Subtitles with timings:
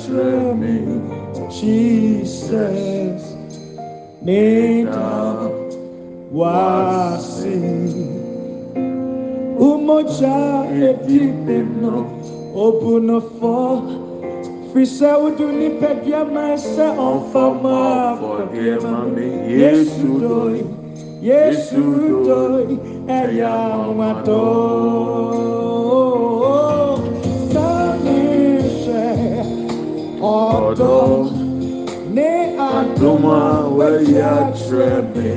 [0.00, 0.74] kyerẹ́ mi
[1.56, 3.22] jesus.
[6.38, 7.56] Wá sí
[9.58, 10.36] umoja
[10.88, 11.94] edi bimno
[12.64, 13.54] obunofo
[14.72, 17.78] fisẹ wudu nípa díẹ máa ṣe ọ̀fọ̀mọ́
[18.10, 19.00] àfọ̀díẹ̀mọ́
[19.60, 20.60] yéṣu dòí
[21.28, 21.84] yéṣu
[22.26, 22.74] dòí
[23.20, 23.54] ẹ̀yà
[30.26, 31.06] ọ̀dọ́
[32.16, 32.30] ní
[32.72, 33.40] àdúmọ̀
[33.78, 34.32] wẹ̀yà
[35.14, 35.32] tẹ̀mí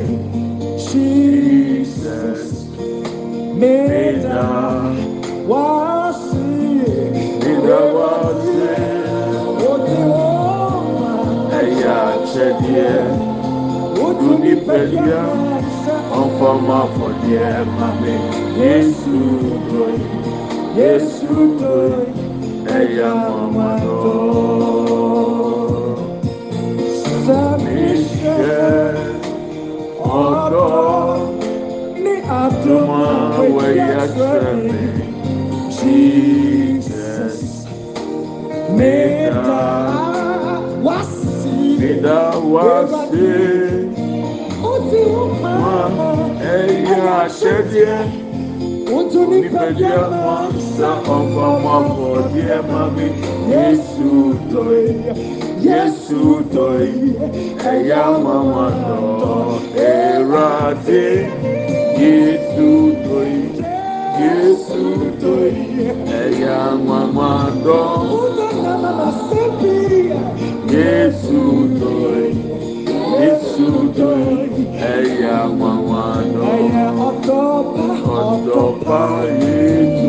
[0.85, 2.43] Jesus.
[3.59, 4.45] Mẹ́ta
[5.49, 5.65] wá
[6.25, 6.45] sí
[7.41, 8.11] Nígbà wá
[8.43, 8.57] sí.
[9.69, 13.03] Òdi wọ́n máa ẹ̀yà àkyẹ́díẹ̀,
[14.05, 14.99] ojú ní pẹ̀lú
[16.21, 18.15] ọ̀fọ̀mọ́ àfọ̀díẹ̀ mami.
[18.59, 19.17] Yéṣu
[19.67, 20.05] dòyí,
[28.23, 29.67] Yéṣu dòyí
[30.07, 30.67] ẹ̀yà mọ̀mọ́dọ́.
[32.03, 34.79] sẹ́míṣẹ́ Níṣẹ́ ọ̀dọ́ tó máa wẹ̀yà tẹ̀mí tẹ̀mí.
[35.77, 37.37] Jesus
[41.15, 42.17] sí Nígbà
[42.53, 42.67] wá
[43.09, 43.21] sí
[45.61, 45.91] wọ́n
[46.55, 48.03] ẹ̀yà àkyẹ́díẹ̀.
[48.95, 50.45] Ojú ní pẹ̀lú Nípẹ̀lẹ́ wọn
[52.69, 53.07] mami.
[53.51, 54.11] Yéṣu
[54.51, 55.19] dòyí.
[55.65, 56.21] Yéṣu
[56.53, 56.97] dòyí,
[57.73, 59.29] ẹ̀yà mama dòyí,
[66.21, 67.29] ẹ̀yà mama
[74.93, 76.07] ẹ̀yà mama
[78.85, 80.08] dòyí,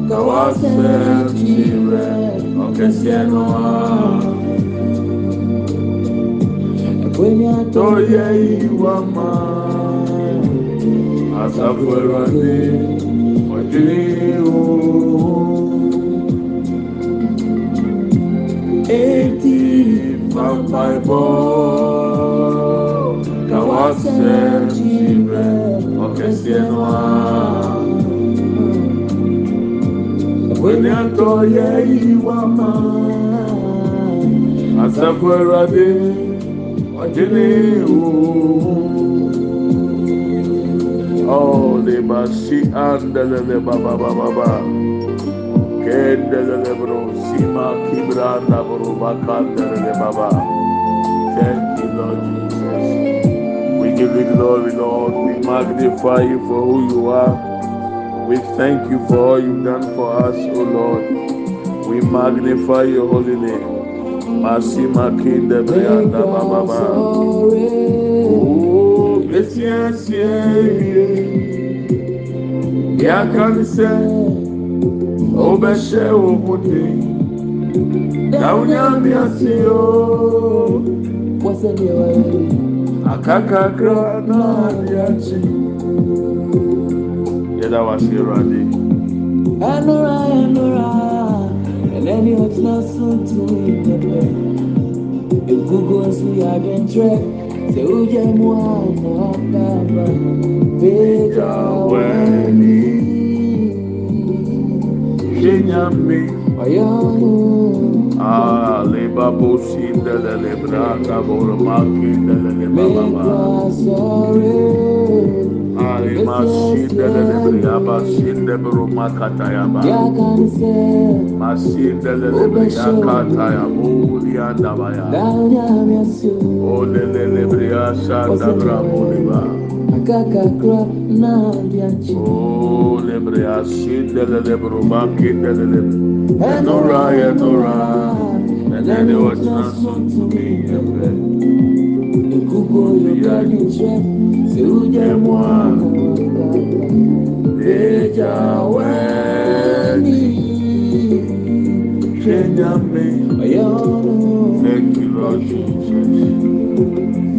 [0.09, 1.63] توسلتي
[2.57, 3.83] وكسيانوها
[7.73, 8.25] Toye
[8.65, 9.29] iwa ma,
[11.45, 13.02] asafu erwani.
[18.89, 19.57] Eti
[20.29, 21.23] papa ebo.
[23.49, 24.13] Kawase
[41.27, 41.79] òun.
[41.79, 44.49] Ọ̀ lè bá sí àndẹ̀lẹ̀lẹ̀ bàbàbàbà.
[45.83, 50.29] Kẹ́ndẹ̀lẹ̀lẹ̀ bro sima kibra ndàbọ̀rọ̀ bá kàndẹ̀lẹ̀lẹ̀ bàbà.
[51.35, 52.85] Thank you Lord Jesus.
[53.79, 55.13] We give you glory Lord.
[55.25, 57.35] We magnify you for who you are.
[58.29, 61.03] We thank you for all you've done for us, O Lord.
[61.89, 63.67] We magnify your holy name.
[64.43, 66.21] Masima kinde brianda
[69.33, 69.39] bababa.
[69.39, 70.29] Oh, besie sie.
[73.03, 73.89] Ya kanse.
[75.35, 76.85] O beshe o muti.
[78.31, 80.81] Daunya miasio.
[83.05, 85.41] Akakakra na diachi.
[87.61, 88.63] Yeda wasi radi.
[89.59, 90.89] Anora, Anora,
[91.95, 93.63] and then you not soon to me.
[95.45, 96.11] If Google
[97.77, 100.05] as we are in track, say, Oh, yeah, Moana, Baba,
[100.79, 103.01] Beja, Wendy,
[105.41, 106.29] Kenyami.
[106.57, 115.62] Ayano, Ah, leba bosi delele braka bor maki delele make us sorry.
[115.83, 119.81] Rima sinde de de briyaba sinde bruma katayaba.
[121.39, 125.05] Masinde de de briya kataya muliya davaya.
[126.63, 129.41] Olele le briya sanda bramuliba.
[132.15, 135.81] Oh, le briya sinde de de bruma kinde de de.
[136.39, 137.75] Enora enora.
[138.73, 140.47] And then it was transferred to me.
[142.35, 143.93] Ekubo yoga ni je.
[144.53, 145.53] Sujemoa
[148.83, 150.21] Ejaweni
[152.23, 153.05] Shenyame
[154.63, 155.89] Thank you Lord Jesus.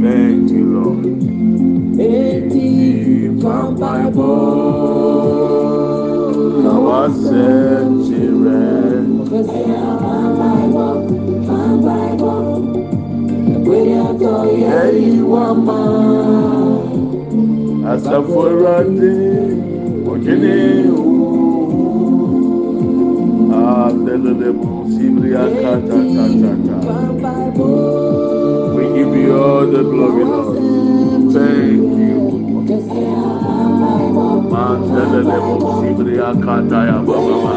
[0.02, 1.04] Thank you Lord
[1.98, 2.68] Eti
[3.42, 4.32] Pampaibo
[6.64, 7.46] Nawase
[8.04, 8.64] Chire
[10.02, 10.86] Pampaibo
[11.46, 12.32] Pampaibo
[13.54, 16.13] Ekwere atọ ya iwa maa
[20.10, 21.04] Ojene o
[23.52, 26.78] Adelele bu Sibria kata ta ta ta
[28.74, 30.56] We give you all the glory Lord.
[31.34, 32.22] Thank you.
[34.52, 37.52] Mandelele bu Sibria kata ya baba.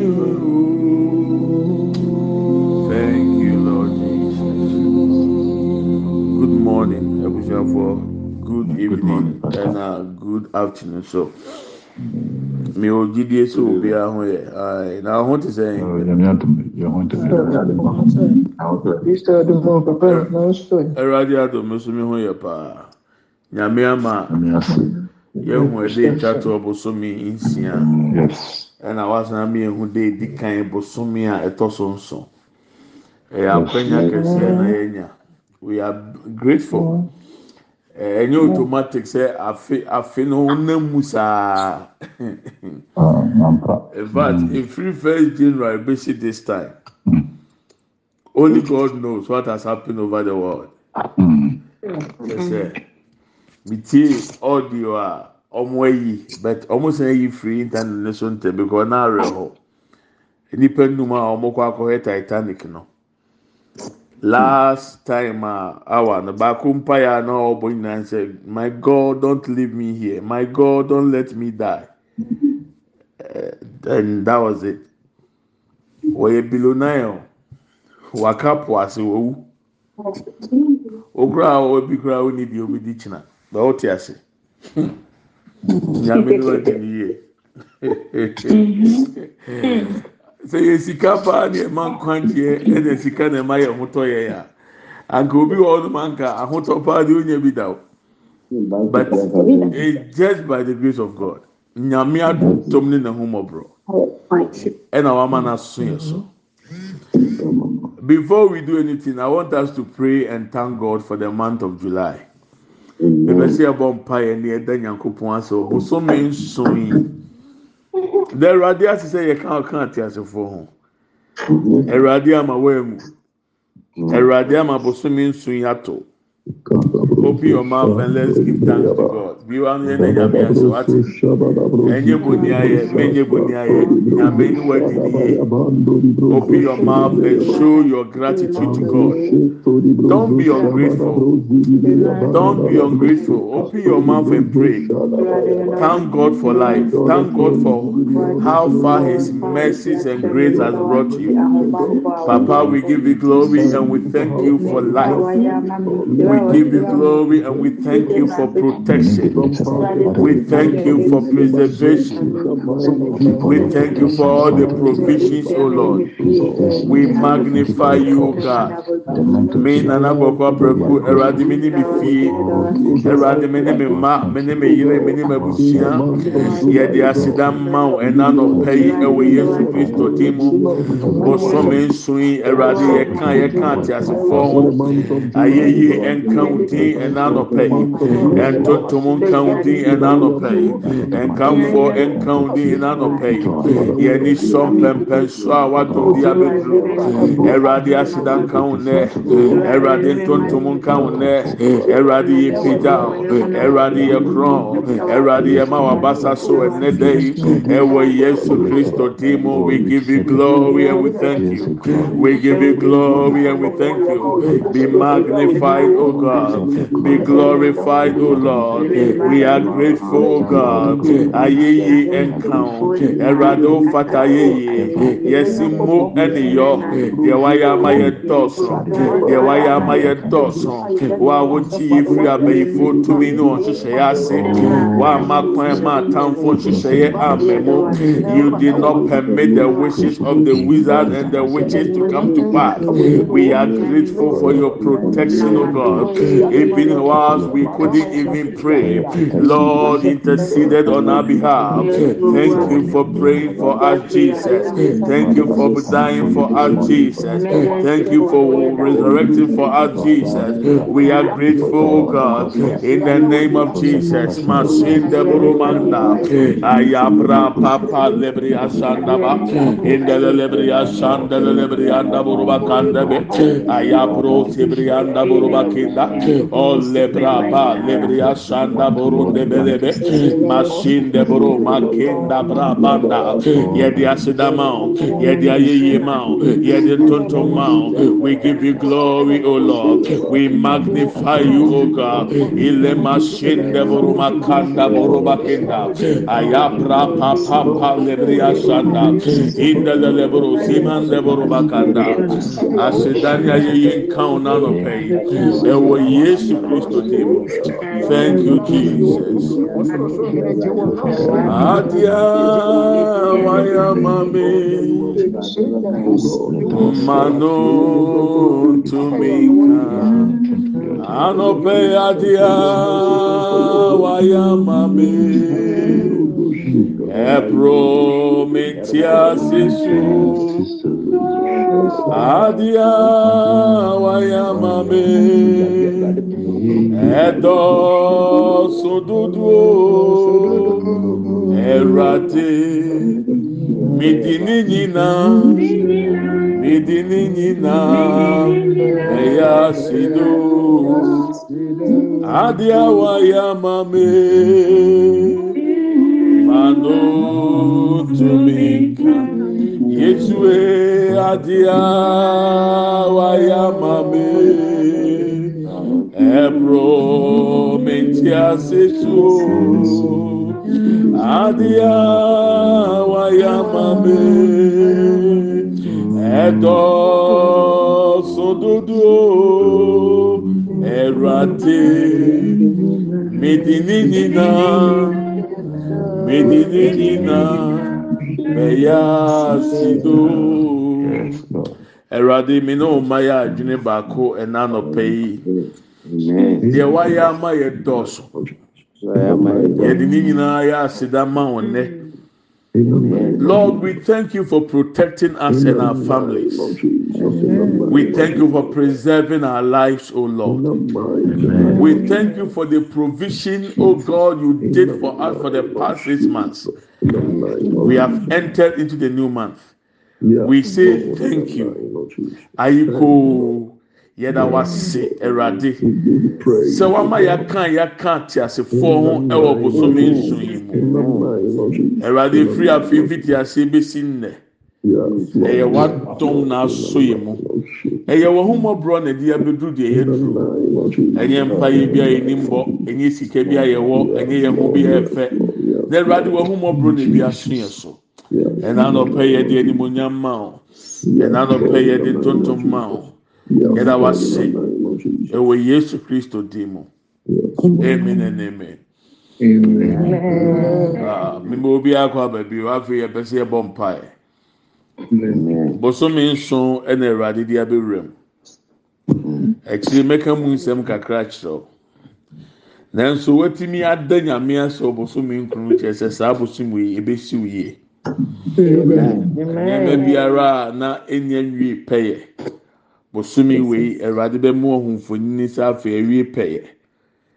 [8.91, 11.31] good morning ɛna good afternoon so
[12.75, 14.39] mi ò jídìí sí òbí ahọ́n yẹ
[14.91, 15.79] ẹ̀ náà ọ̀hún ti sẹ́yìn.
[20.99, 22.91] ẹ̀rọ adé àdùnmí sún mi hún yẹ paa
[23.55, 24.13] nyàmé àmà
[25.47, 27.73] yẹn hùn ẹ̀dẹ́ ìtwàtò ọ̀bùsùnmí nsìá
[28.87, 32.23] ẹ̀nà wàásù mi ehun dé ìdí kan ìbùsùnmí à ẹ̀tọ́ so nsọ̀
[33.37, 35.07] ẹ̀yà akwẹ́nyà kẹsì ẹ̀ náà yẹ̀ nyà
[35.63, 35.95] we are
[36.35, 36.81] grateful.
[36.81, 37.20] Yeah.
[37.99, 41.87] Ẹnyẹ automatic sẹ afe afe no nam mu saa
[43.95, 46.71] in fact efiri first january besi this time.
[48.33, 50.69] Only god knows what has happened over the world.
[52.25, 52.71] Yes,
[53.65, 58.55] mi tie audio a ɔmo ayi but ɔmo san ayi firi internet ne so ntɛ
[58.55, 59.51] because ɔna awerɛ hɔ
[60.57, 62.87] nipa nnum a ɔmo kɔ akɔhɛ titanic no
[64.21, 69.93] last time awa no baako mpaeɛ na ɔbɔ nyinaa sɛ my god don't leave me
[69.93, 70.21] here.
[70.21, 71.87] My god don't let me die.
[73.19, 73.51] Uh,
[73.85, 74.79] and that was it.
[76.05, 77.21] Wɔyɛ billionaire
[78.13, 79.35] waka po ase wɔwu
[81.15, 83.23] okura a obi kura a oni bi obi di kyina
[83.53, 84.15] bɛ ɔte ase
[86.05, 87.21] nyame ni wadi ni yie
[90.47, 94.43] sɛ yɛ sika paa ne ɛma nkwanteɛ ɛna sika na ɛma yɛ ahotɔ yɛ ya
[95.09, 97.77] anka obi wɔ ɔnom anka ahotɔ paa de onya bi da o
[98.91, 99.07] but
[99.73, 101.41] it's just by the grace of god
[101.77, 103.65] nyame atom ne na homɔborɔ
[104.91, 106.27] ɛna wama na so yɛ so.
[108.05, 111.61] Before we do anything, I want us to pray and thank God for the month
[111.61, 112.25] of July.
[113.01, 117.20] Ebesi abɔ mpa yɛ ni ɛda nyankopɔn ase o bosomi nson yi
[118.39, 120.67] na awurade ase sɛ yɛka ɔka ateasefoɔ ho
[121.93, 122.97] awurade ama wɔn amu
[124.15, 126.03] awurade ama bosome nsu yi ato.
[127.23, 129.35] Open your mouth and let's give thanks to God.
[129.47, 130.11] Bí wàá yẹn ní
[132.07, 133.23] nyàmé ní ayẹ, mẹ́nyẹ
[134.87, 135.37] ní ní.
[136.37, 139.15] Open your mouth and show your gratitude to God.
[140.09, 141.15] Don't be ungrateful.
[142.33, 143.53] Don't be ungrateful.
[143.53, 144.87] Open your mouth and pray.
[144.87, 146.91] Thank God for life.
[147.07, 147.93] Thank God for
[148.41, 151.31] how far His mercies and grace has brought you.
[152.25, 155.15] Papa, we give you glory and we thank you for life.
[155.37, 159.33] We give you glory and we thank you for protection.
[160.15, 162.33] We thank you for preservation.
[163.43, 166.01] We thank you for all the provisions, O Lord.
[166.87, 168.87] We magnify you, God.
[169.55, 172.29] Me nana bɔkɔ apɛku ɛwurade mi ni mi fie
[173.09, 175.35] ɛwurade mi ni mi ma mi ni mi yire mi ni mi
[179.35, 180.47] yesu kristo din mu
[181.25, 184.61] bɔsɔmi nso yi ɛwurade yɛka yɛka ate asefoɔ ho
[185.41, 187.83] ayɛyie ɛnka wo din ɛna nɔpɛ yi
[188.45, 190.69] ɛntotom nka wo din ɛna nɔpɛ yi
[191.21, 193.49] ɛnkamfoɔ ɛnka wo din ɛna nɔpɛ yi
[194.05, 196.79] yɛni sɔ mpɛmpɛn so a wadum di abɛduru
[197.51, 198.97] ɛwurade aseda nka wo nɛ
[199.71, 201.31] ɛwurade ntontom nka wo nɛ
[201.95, 202.95] ɛwurade yɛ pagya
[205.87, 207.31] wabasa so ɛnɛ dɛ yi
[207.77, 209.11] ɛwɔ yesu kristo
[209.65, 211.77] we give you glory and we thank you.
[212.13, 214.69] We give you glory and we thank you.
[214.73, 218.89] Be magnified o god be glorified o lord.
[218.89, 220.99] We are grateful god.
[221.31, 222.67] Ayeye ɛnkan
[223.27, 224.91] ɛwurade o fata ayeye
[225.23, 226.11] yɛsi mo
[227.91, 228.67] yɛ dɔɔso
[229.27, 233.91] deɛ wayɛ ama yɛ dɔɔso wa a wokyi yi firi abɛyifo tumi ne wɔn hyehyɛ
[233.95, 234.37] yɛ ase.
[234.99, 237.77] Wa ama kwan ma hyehyɛ yɛ ama mu
[238.35, 242.51] you did not permit the wishes of the wizards and the witches to come to
[242.51, 242.79] pass.
[242.81, 246.17] We are grateful for your protection o god
[246.81, 248.99] even whilst we couldn't even pray.
[249.39, 251.85] Lord interceded on our behalf.
[252.33, 254.71] Thank you for praying for us jesus.
[255.07, 257.43] Thank you for dying for us jesus.
[257.43, 258.43] Thank you for
[258.77, 260.57] resurrecting for us jesus.
[260.87, 264.37] We are grateful o god in the name of jesus.
[269.91, 273.19] In the lebri asanda lebri anda buruba kandabe
[273.67, 276.05] ayabro tibri anda buruba kenda
[276.71, 279.91] o lebra ba lebria sanda boro de belebe
[280.51, 282.67] machine de boro makenda bra
[283.79, 284.67] yedi asidama
[285.23, 285.99] yedi ayeye
[286.69, 292.31] yedi tonton we give you glory o lord we magnify you o god
[292.67, 295.81] ile machine de boro makanda boro bakenda
[296.37, 299.05] ayabra pa pa pa lebria sanda
[299.69, 302.05] inda lebro siman de boro bakanda
[302.87, 305.01] asidani ayeye nkan na no pay
[305.73, 307.47] ɛwɔ yesu kristo dim
[308.07, 309.43] thank you jesus.
[311.49, 312.21] Adia
[313.45, 314.51] waya mami.
[317.05, 317.57] Mano
[318.83, 319.87] tumika
[321.25, 321.77] anope
[322.07, 322.51] adia
[324.03, 325.13] waya mami.
[327.11, 330.01] Ɛpro metia sisu.
[332.11, 332.91] Adia
[334.03, 336.30] waya mami
[337.25, 337.61] ẹ̀dọ́
[338.77, 339.49] sódúdú
[341.73, 342.49] ẹ̀rọ àti
[343.97, 345.07] mìdíní nyina.
[346.61, 347.77] Mìdíní nyina.
[349.23, 350.31] Ẹ̀yà sídó
[352.43, 354.07] adíàwá yá mami
[356.47, 356.97] mànú
[358.17, 359.15] tùmí nkà
[359.97, 360.39] yéṣu
[361.29, 364.25] adíàwá yá mami.
[366.21, 370.53] Ebro mentia setu
[371.17, 371.97] adia
[373.11, 374.21] wayamame
[376.45, 379.01] edo sododo
[380.85, 381.81] erate
[383.41, 384.47] medinina
[386.27, 387.39] medinina
[388.55, 390.19] meyasido
[392.17, 395.33] erade mi náà mayá adwene baako ẹnanọpẹ yìí.
[396.61, 397.53] Ama
[400.05, 401.61] nyinaa aseda ma
[402.73, 406.57] lord we thank you for protecting us and our families.
[407.91, 410.63] We thank you for preserving our lives o lord.
[411.79, 416.05] We thank you for the provision o god you did for us for the past
[416.05, 416.67] six months.
[417.01, 419.59] We have entered into the new month.
[420.21, 422.09] We say thank you.
[422.57, 423.77] Ayiko.
[424.17, 425.75] Yɛda wase awurade.
[426.77, 432.03] Sɛ wama yɛaka yɛaka te asefoɔ ho ɛwɔ bosome nsu yi mu.
[432.03, 434.31] Awurade efiri afei fiti ase besi nnɛ.
[434.85, 437.35] Ɛyɛ wadɔm n'aso yi mu.
[438.07, 440.33] ɛyɛ wɔn ho mɔborɔ na ɛde abɛduru deɛ yɛ duru
[441.15, 444.67] ɛnyɛ mpa yi bi a yɛnim bɔ ɛnyɛ sika bi a yɛwɔ ɛnyɛ yɛn ho
[444.71, 445.25] bi a yɛfɛ.
[445.89, 447.97] Na awurade wɔn ho mɔborɔ na ebi aso yɛ so.
[448.33, 450.59] ɛna anɔpɛ yɛ de animonyam ma o
[451.05, 453.10] ɛna anɔpɛ yɛ de ntontom ma o.
[453.59, 454.53] yɛda wase
[455.33, 456.83] ɛwɔ yesu kristo din mu
[457.83, 458.77] amen and amen.
[461.49, 464.01] Mímọ obi akɔ abaabi afei yɛpɛ sɛ yɛbɔ mpae
[465.79, 468.11] bosomi nson ɛna awurade de abɛwura mu.
[469.65, 471.61] Akyire mɛka mu nsɛm kakra kyerɛw
[472.93, 477.77] nanso watumi ada nyame asɛ ɔbosomi nkunu kyerɛ sɛ saa bosomi yi ebesi yie
[478.57, 482.17] nneɛma biara na enya nwie pɛyɛ.
[483.13, 486.61] Bosomi wei awurade bɛ mu ɔhunfoni sɛ afei awie pɛyɛ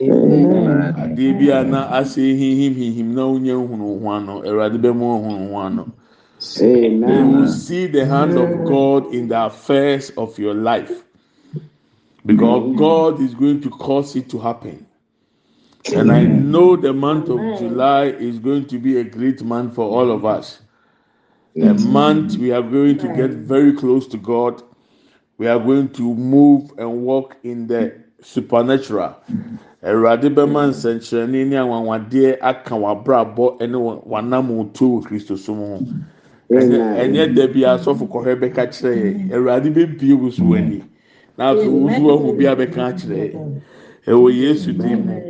[0.00, 5.04] adeɛ bi a na ase hihim hihim na onye nhunu ho ano awurade bɛ mu
[5.04, 5.86] ɔhunu ho ano.
[6.58, 11.04] You will see the hand of God in the affairs of your life.
[12.26, 14.86] Because God is going to cause it to happen.
[15.94, 19.84] And I know the month of July is going to be a great month for
[19.84, 20.60] all of us.
[21.56, 24.62] A month we are going to get very close to God
[25.38, 27.92] we are going to move and walk in the
[28.22, 29.16] supernatural.
[29.82, 35.78] Awurade bɛma nsɛnkyerɛnne ne anwanwadeɛ aka wabrabɔ ne wanam to wɔ kristo som ho.
[36.50, 38.94] Ɛnyɛ da bi asɔfo kɔhɛ bɛka kyerɛ
[39.28, 40.82] yɛ awurade bɛbie wo so w'ani.
[41.36, 43.60] Na afei wo so wahu bi abɛka kyerɛ yɛ
[44.06, 45.20] ɛwɔ yesu din mu.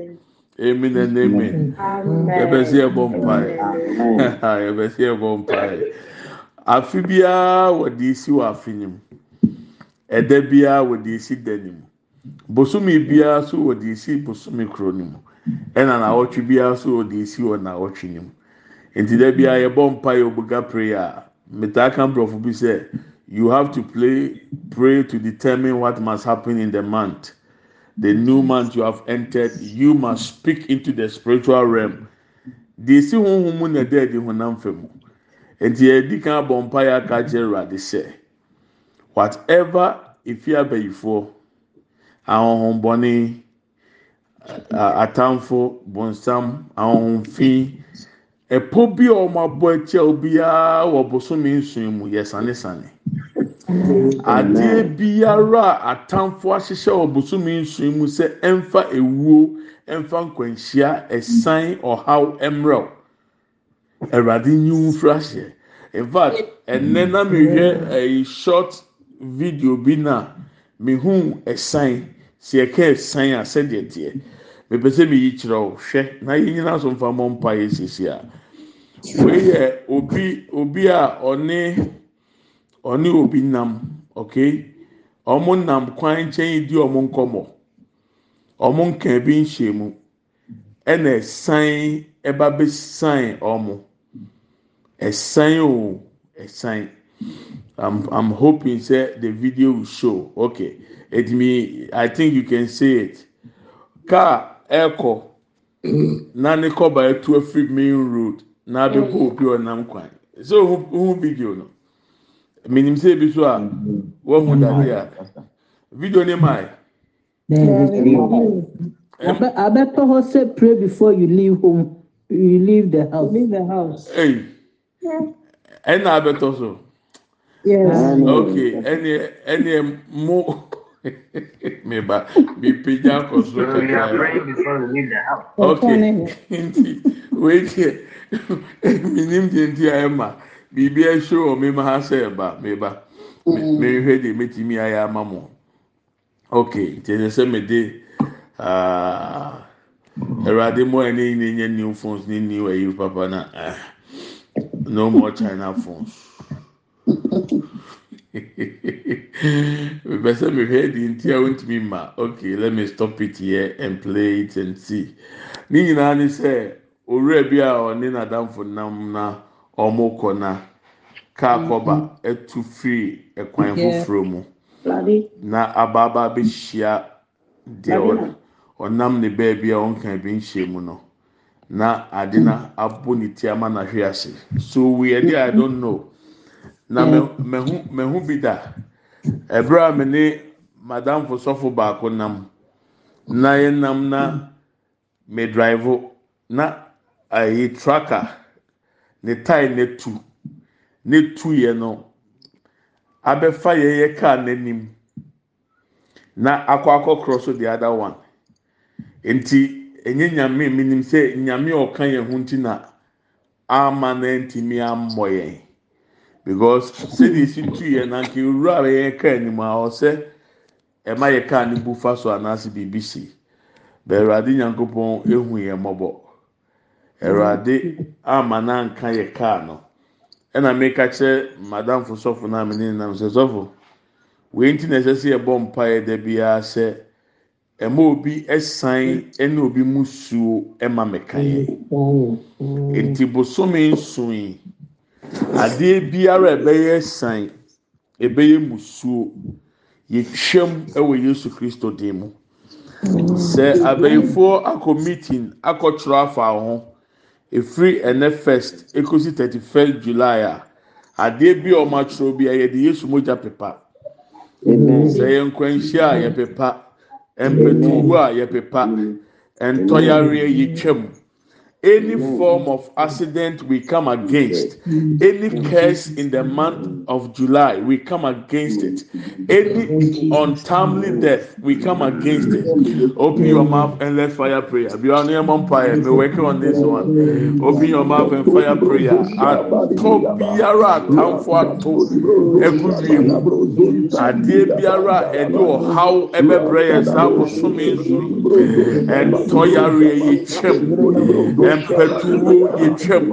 [0.61, 1.75] Amen and amen.
[1.77, 3.59] Yɛbɛsi ɛbɔ mpae.
[4.39, 5.93] Yɛbɛsi ɛbɔ mpae.
[6.65, 8.99] Afi biara wɔde esi wɔ afi ne mu.
[10.11, 11.83] Ɛda biara wɔde esi da ne mu.
[12.49, 15.19] Bosomi biara nso wɔde esi bosomi koro ne mu.
[15.75, 18.31] Ɛna n'awɔtwe biara nso wɔde esi wɔ n'awɔtwe ne mu.
[18.97, 21.25] Nti da biara yɛbɔ mpa yɛ obuga prayer.
[21.53, 22.87] Metaa ka mborɔfo bi sɛ
[23.27, 24.41] you have to play
[24.71, 27.33] pray to determine what must happen in the month.
[27.97, 32.09] The new month you have entered you must speak into the spiritual realm.
[32.81, 34.89] Deɛ esi huhu mu na ɛda ɛdi honam fam
[35.61, 38.13] nti yɛdi kan abɔ mpa yɛ aka kyerɛ ɛwurade sɛ
[39.15, 41.27] whatever efi abayifoɔ
[42.27, 43.41] ahohombɔne
[44.71, 47.81] atamfo bonsam ahohomfi
[48.51, 52.89] ɛpɔ bi a wɔn abɔ akyi a obiara wɔ bosome nson mu yɛ sanesane
[54.25, 59.57] adeɛ biara a atamfo ahyehyɛ wɔ bosome nson mu sɛ ɛnfa ewuo
[59.89, 62.89] ɛnfa nkwanhyia ɛsan ɔhaw ɛmrɛw
[64.13, 65.53] awurade nyiwu fira hyɛ
[65.95, 68.84] in fact ɛnɛ na mehwɛ ɛyi short
[69.21, 70.35] video bi na
[70.81, 72.07] mehu ɛsan
[72.39, 74.21] si ɛka ɛsan a sɛdeɛ teɛ
[74.71, 75.77] mepɛ sɛ meyi kyerɛ wo.
[75.77, 78.17] Hwɛ na yɛn nyinaa so mfa mmɔ mpa yɛ sisi a.
[79.25, 81.59] Wei yɛ obi obi a ɔne
[82.85, 84.71] ɔne obi nam okay
[85.27, 87.43] wɔn nam kwan nkyɛn di wɔn nkɔmɔ
[88.59, 89.93] wɔn nka bi nhyɛ mu
[90.87, 93.81] ɛna ɛsan ɛba bɛsan wɔn
[95.01, 96.03] ɛsan o
[96.39, 96.89] ɛsan
[97.79, 100.33] i'm i'm hoping say the video will show.
[100.37, 100.77] Okay.
[101.11, 103.27] It me i think you can see it.
[104.07, 105.23] Car ɛkɔ
[106.35, 108.43] na ne kɔba etu afiri main road.
[108.67, 109.27] Na abɛbɔ mm.
[109.27, 110.11] obi ɔnam kwan
[110.43, 111.67] so ohun ohun video no?
[112.69, 113.61] Minim sɛ ebi so a
[114.27, 115.09] wɔn dade a
[115.93, 116.65] video ne maa
[119.57, 121.97] abɛtɔ hɔ sɛ pray before you leave home.
[122.31, 123.33] You leave the house.
[123.33, 124.11] Leave the house.
[124.17, 124.45] ɛyi
[125.87, 126.79] ɛna abɛtɔ so
[127.65, 127.97] Yes.
[127.97, 129.11] Ah, okay, ẹni
[129.53, 129.81] ẹni ẹ
[130.13, 130.45] mú
[131.89, 132.27] mi ba
[132.61, 134.05] mi pejá kọ sórí ẹ ká
[135.57, 135.97] okay
[136.51, 136.91] nti
[137.43, 137.89] wei tiẹ
[139.13, 140.29] mi ni mi ti ẹ ma
[140.75, 142.91] biribi ẹ ṣe wọ mi ma sẹ ẹ ba mi ba
[143.81, 145.41] mi hwẹ de mi ti mi ayé ama mu
[146.59, 147.81] okay nti ẹ sẹ mi de
[148.59, 149.53] ah,
[150.49, 151.25] ẹrọ adé mọ ẹ ní
[151.57, 153.77] ní new phones ní new ẹyí papa náà ah,
[154.87, 156.34] no more China phones.
[160.09, 164.03] Mepɛ sɛ mehwɛ di nti a wontumi ma okay let me stop it here and
[164.03, 165.15] play it and see.
[165.71, 166.73] Ne nyinaa ne sɛ
[167.09, 169.37] owura bi a ɔne n'adamfo nam na
[169.79, 170.59] ɔmo kɔ na
[171.35, 174.45] kaa kɔba ɛtu firi ɛkwan foforɔ mu.
[175.43, 177.05] Na abaaba bɛhyia
[177.69, 178.25] deɛ ɔ-
[178.81, 181.01] ɔnam ne baabi a ɔnka bi nhyia mu no.
[181.71, 186.11] Na ade na abɔ ne ti ama na hwe ase so weird i don't know.
[186.89, 188.75] Na mɛhu bi da.
[189.49, 190.41] Ɛbrɛ a me ne
[190.83, 192.51] madam fo sɔfo baako nam
[193.27, 194.49] na yɛ nam na
[195.29, 195.87] me drive
[196.49, 196.85] na
[197.31, 198.29] ayi tracker
[199.23, 200.11] ne tae ne tu
[201.05, 202.05] ne tu yɛ no
[203.25, 204.89] abɛfa yɛyɛ kaa n'anim
[206.37, 208.15] na akɔ akɔ cross the other one.
[209.25, 212.83] Nti enye nyame minim sɛ nyame ɔka yɛn ho nti na
[213.69, 215.64] ama na ntumi ammɔ yɛn.
[216.45, 220.25] Because sɛdeɛ esi tu yɛn na nke owura a yɛyɛ kaa anim a ɔsɛ
[221.07, 223.31] ɛma yɛ kaa ne bu fa so anaasɛ biribi si
[224.09, 226.21] bɛrɛwade nyankopɔn ehu yɛn mmɔbɔ
[227.23, 229.81] ɛwurade ama na nka yɛ kaa no.
[230.55, 233.69] Ɛna meka kyerɛ madam fo sɔfo na me ne nam sɛ sɔfo
[234.53, 236.95] wei nti na ɛsɛ sɛ yɛbɔ mpaeɛ da biara sɛ
[237.81, 244.61] ɛma obi ɛsan ɛne obi mu suo ɛma meka yɛn nti bosome nson yi
[245.57, 247.51] adeɛ biara ɛbɛyɛ san
[248.21, 249.33] ɛbɛyɛ musuo.
[250.11, 252.31] Yɛtwam ɛwɔ yesu kristo dim mu.
[253.37, 256.85] Sɛ abɛyifoɔ akɔ meeting akɔtwerɛ afa ho
[257.53, 260.63] efiri ɛnɛ first ekosi thirty first july a
[261.19, 263.79] adeɛ bi a wɔn atwerɛ bi a yɛde yesu mogya pepa.
[264.65, 266.77] Sɛ yɛ nkwanhyia a yɛpepa
[267.39, 269.15] mpɛtuwu a yɛpepa
[269.61, 271.09] ntɔyareɛ yɛtwam
[271.85, 272.39] any mm.
[272.39, 275.21] form of accident we come against mm.
[275.23, 275.71] any mm.
[275.71, 279.05] curse in the month of july we come against it.
[279.49, 282.67] Any untimely death we come against it.
[283.17, 284.97] Open your mouth and let fire prayer.
[284.97, 287.63] Be on your prayer be working on this one.
[287.63, 289.13] Open your mouth and fire prayer.
[289.13, 291.93] Atọ biara atamfo ato
[292.65, 298.19] egu wiem adeɛ biara ɛde ɔhaw ɛbɛbrɛ yɛ saa bosome nso
[299.19, 300.79] ɛntɔyareɛ yɛ twɛm
[301.81, 303.27] mpɛtuwo yɛ twɛm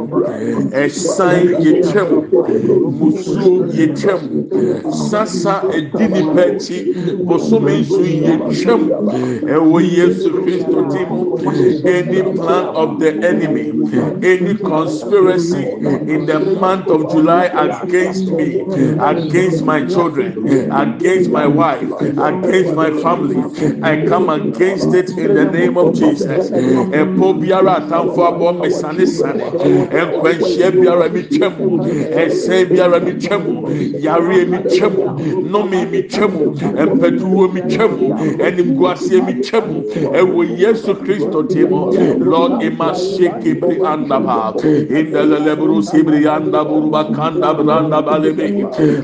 [0.83, 2.09] ɛsan yɛ twɛm
[2.97, 4.21] musuo yɛ twɛm
[5.09, 6.77] sasa edi nipa akyi
[7.25, 8.81] bosome nso yɛ twɛm
[9.55, 11.19] ɛwɔ yesu kristo ti mu
[11.85, 13.67] any plan of the enemy
[14.23, 15.65] any conspiracy
[16.13, 18.61] in the month of july against me
[19.11, 20.29] against my children
[20.71, 23.39] against my wife against my family
[23.83, 26.49] i come against it in the name of jesus.
[26.51, 29.43] Ɛpɔ biara atamfo abrabɔ mesane sane
[29.91, 31.53] nkwanhyia biara mi twam
[32.23, 33.43] ɛsɛn biara mi twam
[34.03, 34.93] yareɛ mi twam
[35.45, 36.31] nnome mi twam
[36.91, 37.91] mpɛtuwo mi twam
[38.39, 41.91] ɛnimguaseɛ mi twam ɛwɔ yesu kristo mu.
[42.19, 48.47] Lord ima sheke bri andaba indelelebru sibri anda buruba kanda branda balebe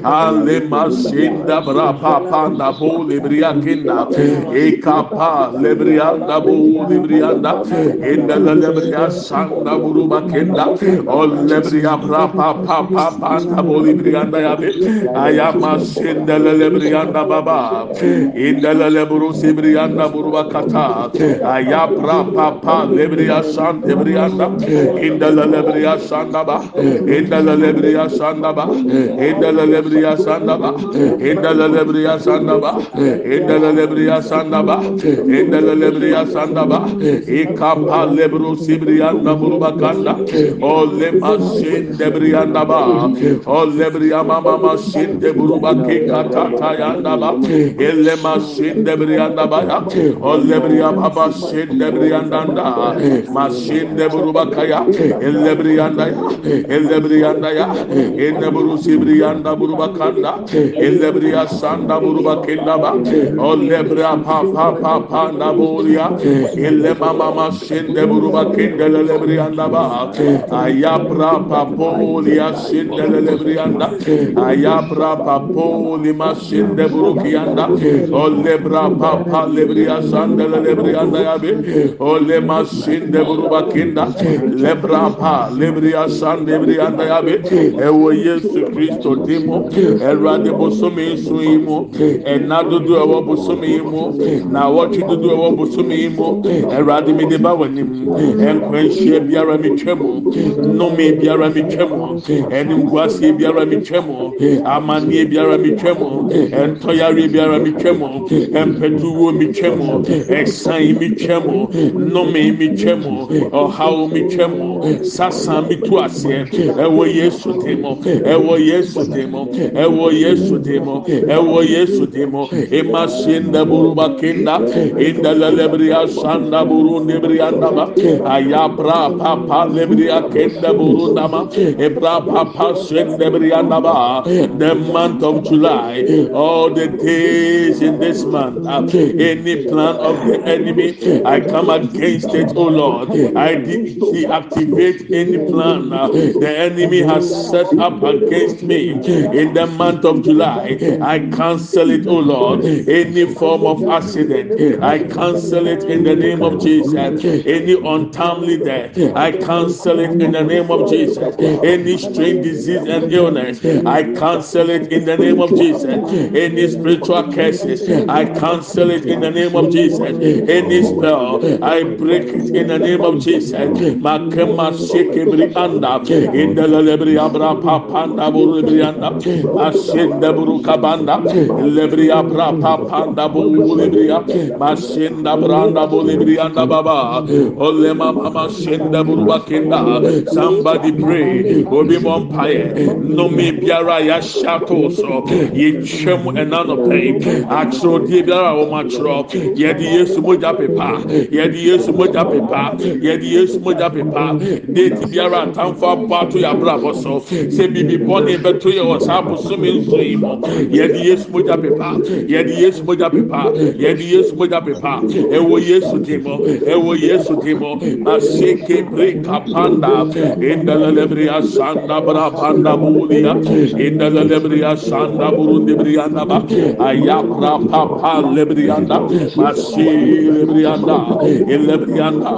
[0.03, 4.07] ale mashinda bra papa na bo libria kinda
[4.53, 7.63] ekapa lebrianda bo librianda
[8.11, 10.65] indelelebria sanda buruba kenda
[11.07, 14.69] olebriya pra pa pa pa pa ta boli briganda ya be
[15.23, 17.87] ayama sendele le briganda baba
[18.35, 21.11] indele le buru si briganda buruba kata
[21.53, 24.47] aya pra pa pa le briya san de briganda
[25.07, 30.71] indele le briya sanda ba indele le briya sanda ba indele le briya sanda ba
[31.29, 32.71] indele le briya sanda ba
[33.37, 36.23] indele le briya sanda ba indele le briya
[36.71, 36.79] ba
[37.39, 38.55] ikapa le buru
[38.97, 40.13] lebrianda burubakanda
[40.61, 43.07] o lema sin debrianda ba.
[43.45, 47.31] O lebriya mama sin de burubaki kata tayanda ba.
[47.79, 49.79] Elle ma sin debrianda ba ya.
[50.21, 52.95] O lebriya baba sin debrianda da
[53.31, 54.85] ma sin de burubakaya
[55.21, 56.17] elle brianda ya.
[56.69, 57.67] Elle brianda ya.
[58.25, 62.91] Enne burusi brianda burubakanda elle briya sanda burubakinda ba.
[63.39, 66.09] O lebriya pa pa pa pa na buria
[66.57, 70.11] elle mama ma sin de burubakinde ellebriyanda ba
[70.51, 73.87] ayabra pa polia sinde ellebriyanda
[74.47, 77.67] ayabra pa poli masinde burukiyanda
[78.11, 81.51] ollebra pa pa lebriya sanda ellebriyanda ya be
[81.99, 84.07] ole masinde buruba kinda
[84.63, 87.41] lebra pa lebriya san lebriya da yabe
[87.85, 89.69] ewo yesu kristo dimo
[90.01, 91.89] erade bosomi nsu imo
[92.25, 94.13] ena dudu ewo bosomi imo.
[94.51, 96.41] Na awotwe dudu ewo bosomi imo.
[96.71, 97.87] Erade mi de ba wanim
[98.77, 100.33] enkwanhyia biara mi twemu.
[100.63, 102.21] Nnome biara mi twemu.
[102.51, 104.33] Enimguasie biara mi twemu.
[104.65, 106.29] Amanneɛ biara mi twemu.
[106.51, 108.27] Ɛntɔyare biara mi twemu.
[108.61, 110.03] Ɛmpɛtuwo mi twemu.
[110.29, 111.67] Ɛsan mi twemu.
[111.93, 113.03] Nnome mi twam
[113.51, 116.45] ɔhaw mi twam sasa mi tu aseɛ
[116.77, 122.25] ɛwɔ yesu de mu ɛwɔ yesu de mu ɛwɔ yesu de mu ɛwɔ yesu de
[122.25, 124.57] mu ema senda buruba kenda.
[124.97, 127.51] Enda lelebria sanda buru nebria
[128.69, 130.73] ndaba ayabra papa lebria kenda
[131.79, 134.23] ebra papa senda bria ndaba
[134.59, 138.65] the month of july all the days in this month
[139.19, 143.09] any plan of the enemy i come against it, oh Lord.
[143.35, 150.05] I deactivate any plan uh, the enemy has set up against me in the month
[150.05, 150.77] of July.
[151.01, 152.63] I cancel it, oh Lord.
[152.65, 157.23] Any form of accident, I cancel it in the name of Jesus.
[157.45, 161.35] Any untimely death, I cancel it in the name of Jesus.
[161.63, 165.83] Any strange disease and illness, I cancel it in the name of Jesus.
[165.83, 169.99] Any spiritual curses, I cancel it in the name of Jesus.
[170.49, 173.51] Any spell, I break it in the name of Jesus.
[173.97, 174.67] Makema
[175.57, 175.97] anda
[176.33, 178.61] in the lebri abra papanda anda
[181.77, 183.27] lebri abra papanda
[186.43, 186.97] anda baba
[187.97, 191.63] mama mashinda buruba kenda somebody pray.
[191.65, 197.13] Obi no me biara ya shato so ye twem enano pay
[197.45, 202.75] atro die biara o matro ye di yesu moja pepa ye di yesu moja pepa
[202.77, 204.33] yɛde yesu mogya pepa
[204.73, 209.97] deeti biara atamfo abɔ ato yɛ abrabɔ so sɛ bibi yɛ wɔ saa bosome nso
[210.01, 210.37] yi mu
[210.71, 216.17] yɛde yesu mogya pepa yɛde yesu mogya pepa yɛde yesu mogya pepa ɛwɔ yesu di
[216.17, 217.53] mu ɛwɔ yesu di
[218.37, 219.93] seke breka panda
[220.51, 223.33] indala lebriya sanda bra panda bulia
[223.87, 226.39] indala lebriya sanda burundi brianda ba
[226.89, 228.97] ayapra papa lebrianda
[229.39, 229.87] masi
[230.35, 230.97] lebrianda
[231.55, 232.33] elebrianda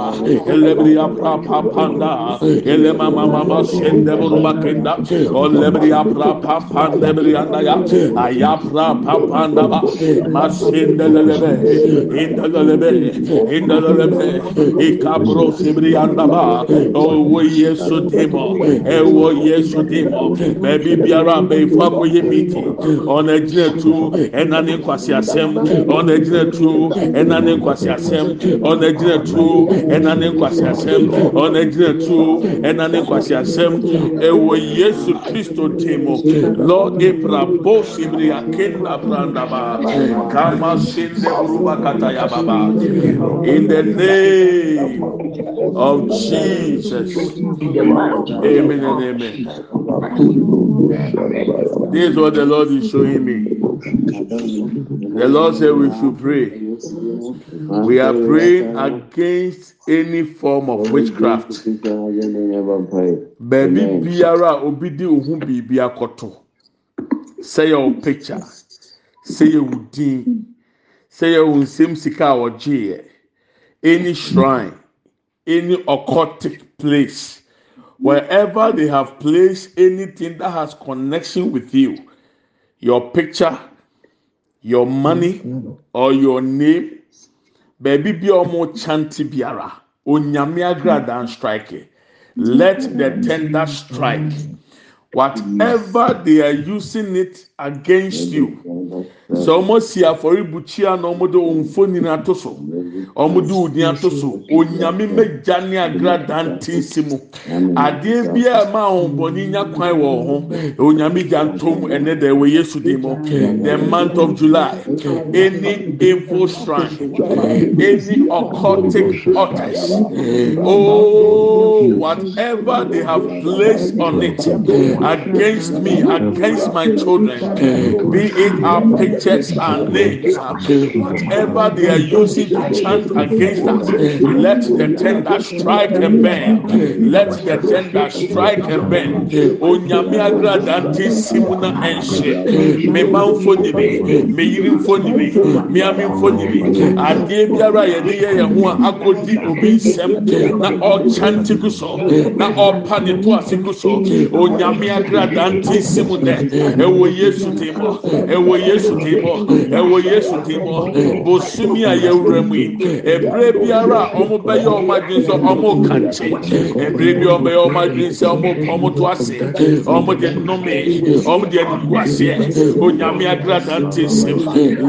[0.54, 1.34] elebriya pra
[1.74, 2.12] panda
[2.72, 4.94] ele mama mama sende buruma kenda
[5.40, 7.76] o lebriya pra papa lebrianda ya
[8.26, 8.86] ayapra
[9.30, 9.80] panda ba
[10.34, 11.52] masinde lebe
[12.22, 12.90] indala lebe
[13.56, 14.28] indala lebe
[14.88, 16.64] ikabro sebe sibrianda ba
[16.94, 18.56] owo oh, yesu demo.
[18.64, 20.36] Eh, Ewo yesu demo.
[20.36, 22.56] Bebi biara befa boye miti
[23.06, 25.54] ona gyina tu ɛna ne nkwasi asɛm
[25.88, 31.64] ɔna gyina tu ɛna ne nkwasi asɛm ɔna gyina tu ɛna ne nkwasi asɛm ɔna
[31.72, 33.72] gyina tu ɛna ne nkwasi asɛm
[34.20, 36.16] ɛwɔ eh, yesu kristo demo.
[36.56, 39.80] Lord ebra bo sibiri akenda branda ba
[40.30, 42.68] kama sende buruba kata ya baba.
[43.46, 45.00] In the name
[45.76, 47.16] of Jesus.
[47.18, 49.44] Amen and amen.
[51.92, 53.44] This is what the Lord is showing me.
[55.18, 56.50] The Lord said we should pray.
[57.84, 61.50] We are praying against any form of witchcraft.
[63.40, 66.36] Baabi biara a obi de ohun biribi akɔto.
[67.40, 68.40] Sɛ yɛ picture,
[69.24, 70.46] Say your din,
[71.10, 73.04] sɛ yɛ o nsɛm sika yɛ.
[73.82, 74.74] Any shrine,
[75.46, 77.42] any occultic place,
[77.98, 81.96] wherever they have placed anything that has connection with you,
[82.78, 83.58] your picture,
[84.62, 85.42] your money,
[85.92, 86.98] or your name,
[87.82, 89.72] baabi bi a wɔn chante biara,
[90.06, 91.88] agrada strike.
[92.36, 94.32] Let the tender strike.
[95.12, 98.46] Whatever they are using it against you.
[99.32, 102.50] sɛ wɔn si afɔrebukyia na wɔn de wɔn mfoni ato so
[103.14, 107.16] wɔn de wɔn din ato so onyame mɛgya ne agrada ntinsi mu
[107.76, 110.42] adeɛ bi a ma ahombɔni nya kwan wɔ ho
[110.84, 113.14] onyame gya ntom ɛnɛ dɛ wɔ yesu di mu
[113.62, 114.74] the month of july
[115.32, 116.90] any evil shrine
[117.78, 119.92] any occultic altars
[120.58, 128.82] oh whatever they have placed on it against me against my children be it our
[128.96, 133.88] pictures and names whatever they are using to chant against us
[134.46, 139.28] let the tender strike and burn let the tender strike and burn
[139.60, 145.26] onyame agrada nti simuna ɛnhyɛ mema mfonini meyiri mfonini
[145.70, 146.60] miami mfonini
[147.08, 150.12] adeɛ biara yɛde yɛ yɛn ho a akɔdi obi nsɛm
[150.58, 151.96] na ɔkyante gu so
[152.36, 153.88] na ɔpa ne to ase gu so
[154.42, 156.34] onyame agrada nti simu dɛ
[156.76, 157.90] ɛwɔ yesu ti mɔ
[158.34, 159.34] ɛwɔ yesu ti mɔ
[159.78, 162.66] ɛwɔ yesu ti mɔ bosumi a yɛwura mu yi
[163.12, 166.28] ebire biara a ɔmo bɛyɛ ɔmo adwene sɛ ɔmo kankye
[166.86, 169.38] ebire bi ɔmo bɛyɛ ɔmo adwene sɛ ɔmo ɔmo to ase
[169.86, 170.76] ɔmo de nnome
[171.24, 172.34] ɔmo de anugu aseɛ
[172.80, 174.38] onyame agrada nti sim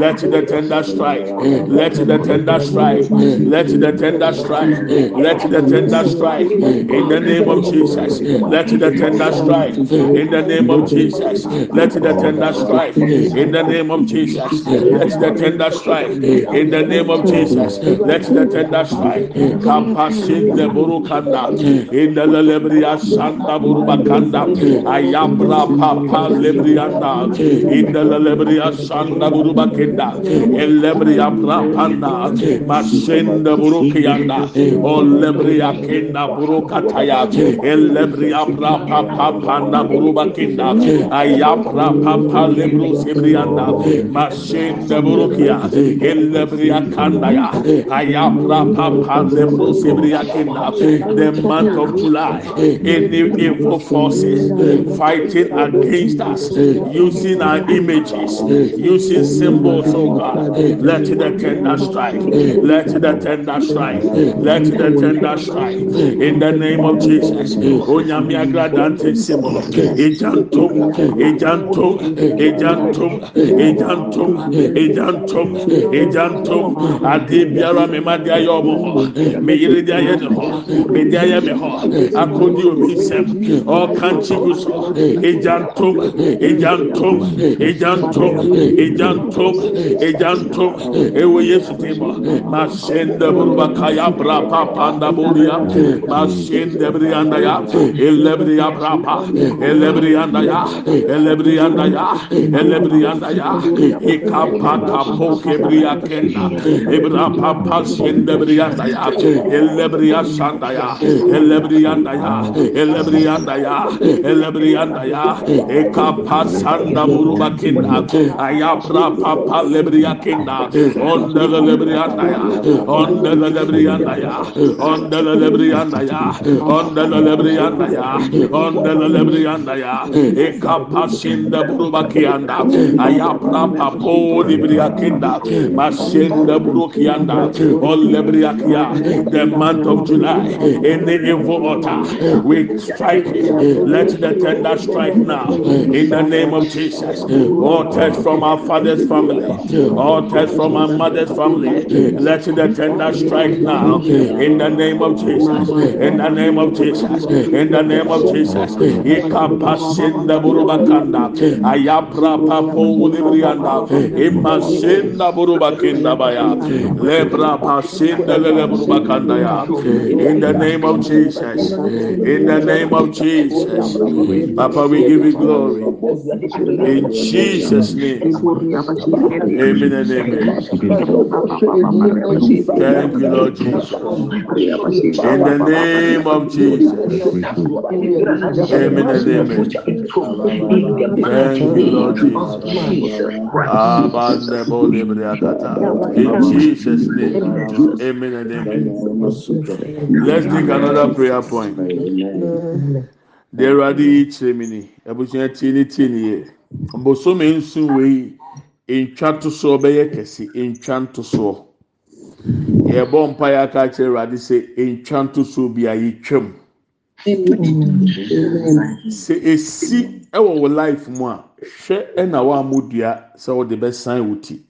[0.00, 1.28] let the tender strike
[1.68, 3.06] let the tender strike
[3.52, 4.78] let the tender strike
[5.22, 6.50] let the tender strike.
[6.50, 9.76] In the name of jesus let the tender strike.
[9.76, 12.98] In the name of jesus let the tender strike
[13.34, 14.64] in the name of jesus.
[14.90, 16.18] Let the tender strike
[16.50, 17.80] in the name of jesus.
[18.02, 19.26] Let the tender strike
[19.60, 21.54] kapasin de burukanda.
[21.90, 24.50] In the lebria santa burubakanda
[24.84, 27.30] ayabra papa lebrianda.
[27.68, 30.18] In the lebria santa burubakenda.
[30.54, 32.32] Elebria prapanda.
[32.66, 34.50] Masenda burukianda.
[34.82, 37.28] O lebria kenda burukataya.
[37.62, 40.76] Elebria papa burubakenda.
[41.10, 43.66] Ayabra papa lebru sebrianda
[44.10, 45.58] masenda burukia
[46.10, 47.48] elebria kandaya.
[47.98, 50.70] Ayabra papa lebru sebria kenda.
[51.16, 52.40] The month of July.
[52.84, 54.50] Any evil forces
[54.96, 56.50] fighting against us
[56.92, 58.40] using our images
[58.76, 62.20] using symbols oh God let the tender strike.
[62.22, 64.02] Let the tender strike.
[64.04, 65.76] Let the tender strike.
[65.76, 67.56] In the name of Jesus.
[67.56, 73.12] Onyame agradante symbol ejantom ejantom egyantom
[73.66, 74.32] egyantom
[74.82, 75.48] egyantom
[76.00, 76.66] egyantom
[77.12, 78.90] adeɛ biara me ma de ayɛ ɔmo ho
[79.40, 80.44] me yere de ayɛ ne ho
[80.92, 81.68] me de ayɛ me ho
[82.22, 83.26] akɔdi omi nsɛm.
[83.66, 84.92] Ɔkankye gu so.
[85.28, 85.94] Egyantom
[86.48, 87.16] egyantom
[87.68, 88.34] egyantom
[88.84, 89.54] egyantom
[90.08, 90.72] egyantom
[91.22, 92.08] ewo yesu de mo
[92.50, 95.58] ma hyɛn dɛburu baka ya bra pa panda bori ya
[96.08, 97.54] ma hyɛn dɛburu yanda ya.
[98.06, 99.14] Elebiri ya bra pa.
[99.68, 100.64] Elebiri yanda ya.
[100.86, 102.01] Elebiri yanda ya.
[102.60, 103.50] Elebrianda ya.
[104.14, 106.44] İkapa kapo kebria kenda
[106.96, 109.04] ebra papa senda brianda ya.
[109.58, 110.88] Elebria sanda ya.
[111.36, 112.34] Elebrianda ya.
[112.82, 113.76] Elebrianda ya.
[114.30, 115.24] Elebrianda ya.
[115.78, 117.48] Ekapa sanda buruba
[118.38, 120.12] ayabra papa lebria
[121.12, 122.42] onda lebrianda ya.
[122.86, 124.34] Onda lebrianda ya.
[124.78, 126.22] Onda lebrianda ya.
[126.76, 128.06] Onda lebrianda ya.
[128.62, 129.94] Onda lebrianda ya.
[130.46, 132.58] Ekapa senda buruba kianda
[133.06, 133.98] ayabra papa
[134.48, 135.32] lebria kenda
[135.78, 137.36] masenda burukianda
[137.82, 140.48] on lebria kia the month of July.
[140.48, 142.40] In the evil altar.
[142.42, 143.52] We strike it.
[143.86, 145.52] Let the tender strike now.
[145.52, 147.20] In the name of Jesus.
[147.22, 149.46] Altars from our father's family.
[149.90, 151.84] Altars from our mother's family.
[152.12, 154.00] Let the tender strike now.
[154.02, 155.68] In the name of Jesus.
[155.70, 157.24] In the name of Jesus.
[157.26, 158.76] In the name of Jesus
[161.82, 166.56] ayapra papo librianda imasenda buruba kenda baya
[167.00, 169.68] lebra pasenda lele buruba kanda ya
[170.18, 171.78] in the name of Jesus
[172.22, 174.00] in the name of Jesus
[174.56, 175.92] Papa we give you glory
[176.82, 178.36] in Jesus name
[179.60, 180.54] amen and amen
[182.76, 184.04] thank you Lord Jesus
[185.22, 186.94] in the name of Jesus
[188.72, 189.72] amen and amen
[191.22, 192.32] thank you Lord Jesus
[193.66, 197.42] Abande bo libriakata in Jesus name.
[198.00, 198.94] Amen and amen.
[200.26, 201.76] let's take another prayer point.
[203.54, 206.48] Deɛ awurade yi kyerɛ mi ni abusua tie ne tie ne yɛ
[207.04, 208.32] bosome nsu wei
[208.88, 211.54] ntwa tosoɔ bɛyɛ kɛse ntwa ntosoɔ
[212.88, 216.46] yɛbɔ mpa yɛ aka kyerɛ awurade sɛ ntwa ntosoɔ bi a yɛtwam
[219.08, 224.60] sɛ ɛsi wɔ wo life mu a hwɛ na woammɔdua sɛ wode bɛsane wo ti.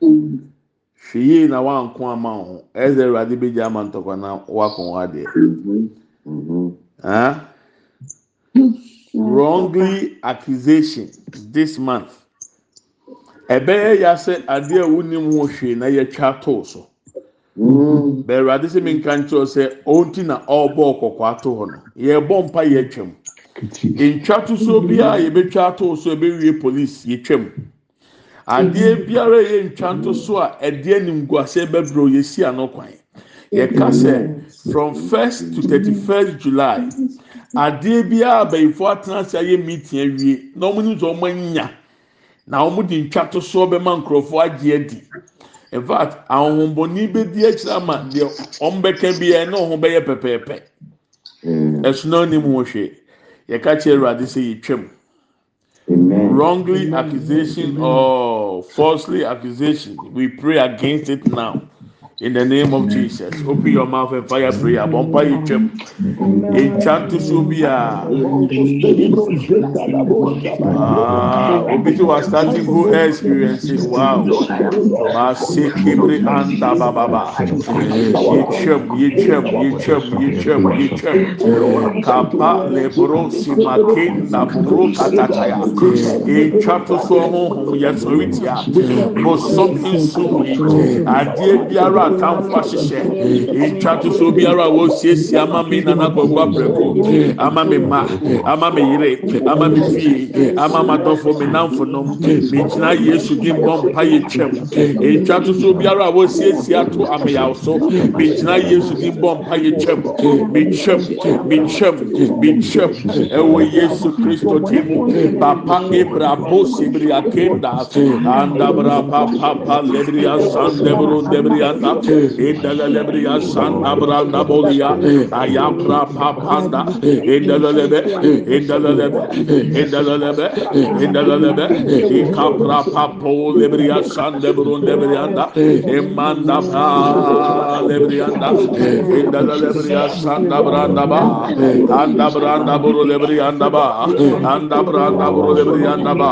[0.00, 2.64] Hwɛ yie na woanko ama wo ho.
[2.74, 5.24] Ɛɛ awurade bɛgya ama ntɔkwana woakɔ ho adeɛ.
[7.02, 7.48] Ah?
[9.14, 11.10] Wrongly accusation
[11.52, 12.24] this month.
[13.48, 16.88] Ɛbɛyɛ ya sɛ adeɛ a wonim ho hwee na yɛtwa too so.
[17.58, 22.62] Bɛrɛ ade sɛ minka nkyerɛw sɛ ɔnti na ɔrebɔ ɔkɔkɔ ato hɔ no yɛbɔ mpa
[22.64, 23.12] yɛtwam
[23.56, 27.50] ntwa to so biara yɛbɛtwa ato so ɛbɛwie police yɛtwam
[28.46, 32.92] adeɛ biara yɛ ntwa to so a ɛdeɛ nimguaseɛ bɛbrɛ yɛsi ano kwan.
[33.52, 36.86] Yɛka sɛ from first to thirty first july
[37.54, 41.70] adeɛ biara abɛyifo atena ase ayɛ meeting awie na wɔn ni sɛ wɔn anya
[42.46, 45.02] na wɔn de ntwa to soɔ bɛma nkurɔfoɔ agye adi
[45.72, 48.26] in fact ahohombɔni bɛdi akyire ama deɛ
[48.60, 50.56] wɔn bɛka biara na wɔn bɛyɛ pɛpɛɛpɛ
[51.88, 52.84] ɛsono anim wɔ hwɛ
[53.48, 54.88] yɛka kyerɛ awurade sɛ yɛtwam
[55.88, 61.62] wrongly accusation or falsely accusation we pray against it now.
[62.20, 64.86] In the name of Jesus, open your mouth and fire prayer.
[64.88, 65.70] Bomba yitwem.
[66.52, 68.10] Enchanto so bia.
[70.62, 73.88] Ah, obi to was starting go experiencing.
[73.90, 74.32] Wow.
[75.08, 77.36] Masi kibri anda baba ba.
[78.28, 81.26] Yitwem, yitwem, yitwem, yitwem, yitwem.
[82.00, 85.60] Kapa lebro simakinda bro katataya.
[86.26, 88.66] Enchanto so ho ho yasoritia.
[89.22, 90.64] Bosom insumi.
[91.06, 93.00] Adie biara atamfo ahyehyɛ
[93.76, 96.84] ntwa to so biara a wɔsiesie ama mi nana gbɔgbɔ apɛko
[97.38, 98.06] ama mi ma.
[98.44, 103.52] Ama mi yere ama mi fie ama ma dɔfo mi nanfo nom gyina yesu di
[103.52, 104.52] mbɔ mpa yɛ twɛm
[105.22, 109.56] ntwa to so biara a wɔsiesie ato ameyaw so mi gyina yesu di mbɔ mpa
[109.56, 110.00] yɛ twɛm
[110.52, 111.00] mi twɛm
[111.46, 112.92] mi twɛm mi twɛm
[113.30, 117.72] ɛwɔ yesu kristo di mu papa ebrabo sibiri akenda
[118.24, 121.60] andabra papa pa lebiri asan debro debiri
[122.04, 124.90] indelebriya santa branda bolia
[125.32, 126.86] ayampra papanda.
[127.02, 128.00] İndelelebe
[128.56, 129.20] indelelebe
[129.80, 130.52] indelelebe
[131.04, 131.66] indelelebe.
[132.18, 135.50] İkapra papo lebriya sande burun lebriyanda.
[135.96, 138.48] Emanda pa lebriyanda.
[139.18, 141.50] İndelelebriya santa branda ba.
[141.98, 144.06] Anda branda buru lebriyanda ba.
[144.44, 146.30] Anda branda buru lebriyanda ba.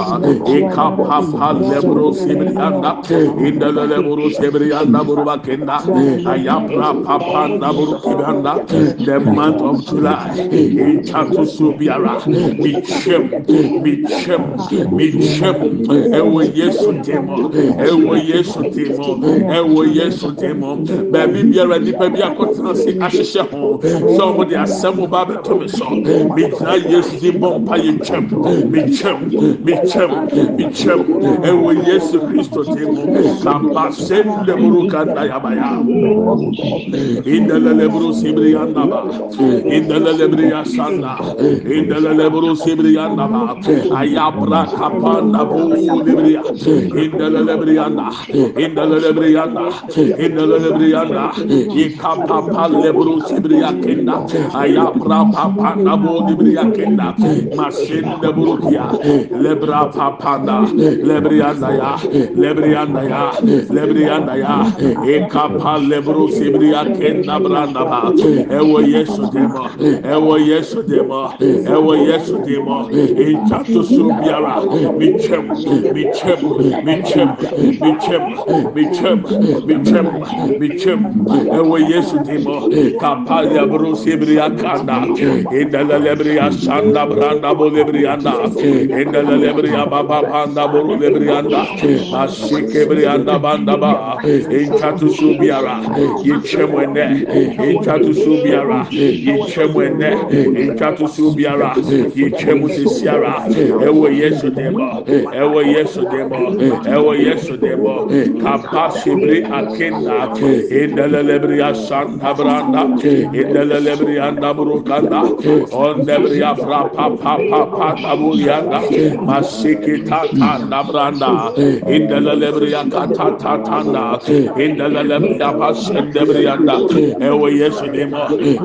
[0.56, 2.96] İkapapa lebru sibriyanda.
[3.46, 8.66] İndelele buru sibriyanda buru bakı bakenda ayapra papanda buru kibanda
[9.04, 12.20] the month of July in chatu subiara
[12.58, 13.30] mitchem
[13.82, 14.42] mitchem
[14.90, 19.18] mitchem ewo yesu demo ewo yesu demo
[19.54, 20.76] ewo yesu demo
[21.12, 25.68] baabi biara nipa bi akɔtena se ahyehyɛ ho sɛ ɔmo de asɛm ba abɛto mi
[25.68, 28.24] so migyina yesu di bɔ mpa yɛ twɛm
[28.70, 29.18] mitwɛm
[29.64, 30.10] mitwɛm
[30.56, 31.00] mitwɛm
[31.44, 33.06] ewo yesu kristo demo
[33.42, 34.88] kamba sɛm leburu
[35.44, 43.62] Yandabaya, in the Lebro Sibri Yandaba, in the Lebria Sanda, in the Lebro Sibri Yandaba,
[43.90, 45.46] Ayabra Kapanda
[45.90, 46.44] Libria,
[46.96, 48.10] in the Lebrianda,
[48.56, 51.32] in the Lebrianda, in the Lebrianda,
[51.74, 57.16] Ikapa Lebro Sibria Kenda, Ayabra Papanda Libria Kenda,
[57.56, 58.90] Masin de Burukia,
[59.30, 60.66] Lebra Papanda,
[61.02, 61.98] Lebrianda,
[62.34, 63.32] Lebrianda,
[63.70, 68.00] Lebrianda, Lebrianda, kapale brusi bria kenda branda ba.
[68.58, 69.66] Ewo yesu demo.
[70.14, 71.22] Ewo yesu demo.
[71.74, 72.88] Ewo yesu demo.
[73.26, 74.62] İntato subiara.
[74.98, 75.44] Michem
[75.94, 76.40] michem
[76.86, 77.30] michem
[77.82, 78.22] michem
[78.74, 79.18] michem
[79.66, 80.06] michem
[80.60, 81.00] michem
[81.58, 82.56] ewo yesu demo.
[83.00, 84.96] Kapale brusi bria kanda.
[85.50, 88.34] İndala lebria sanda branda bo lebria da
[89.02, 91.62] indala lebria baba banda bo lebria da
[92.22, 94.18] asike bria da banda ba.
[94.24, 95.76] İntato so biara
[96.26, 97.04] yɛtwɛm ɛnɛ
[97.80, 98.78] ntato so biara
[99.26, 100.10] yɛtwɛm ɛnɛ
[100.74, 101.70] ntato so biara
[102.18, 103.32] yɛtwɛm sisiara
[103.86, 104.86] ɛwɔ yesu dɛmɔ
[105.40, 106.40] ɛwɔ yesu dɛmɔ
[106.94, 107.94] ɛwɔ yesu dɛmɔ
[108.42, 108.84] kapa
[109.58, 110.18] akenda
[110.80, 112.82] indalelebiri asanta branda
[113.40, 115.20] indalelebiri andaburu kanda
[115.84, 118.80] ondebiri afra papa papa taburi anda
[119.28, 121.32] masiki tata nabranda
[121.96, 124.04] indalelebiri akata tatanda
[124.64, 126.74] indalelebiri apasendebiri anda
[127.28, 128.22] ɛwɔ yesu dɛmɔ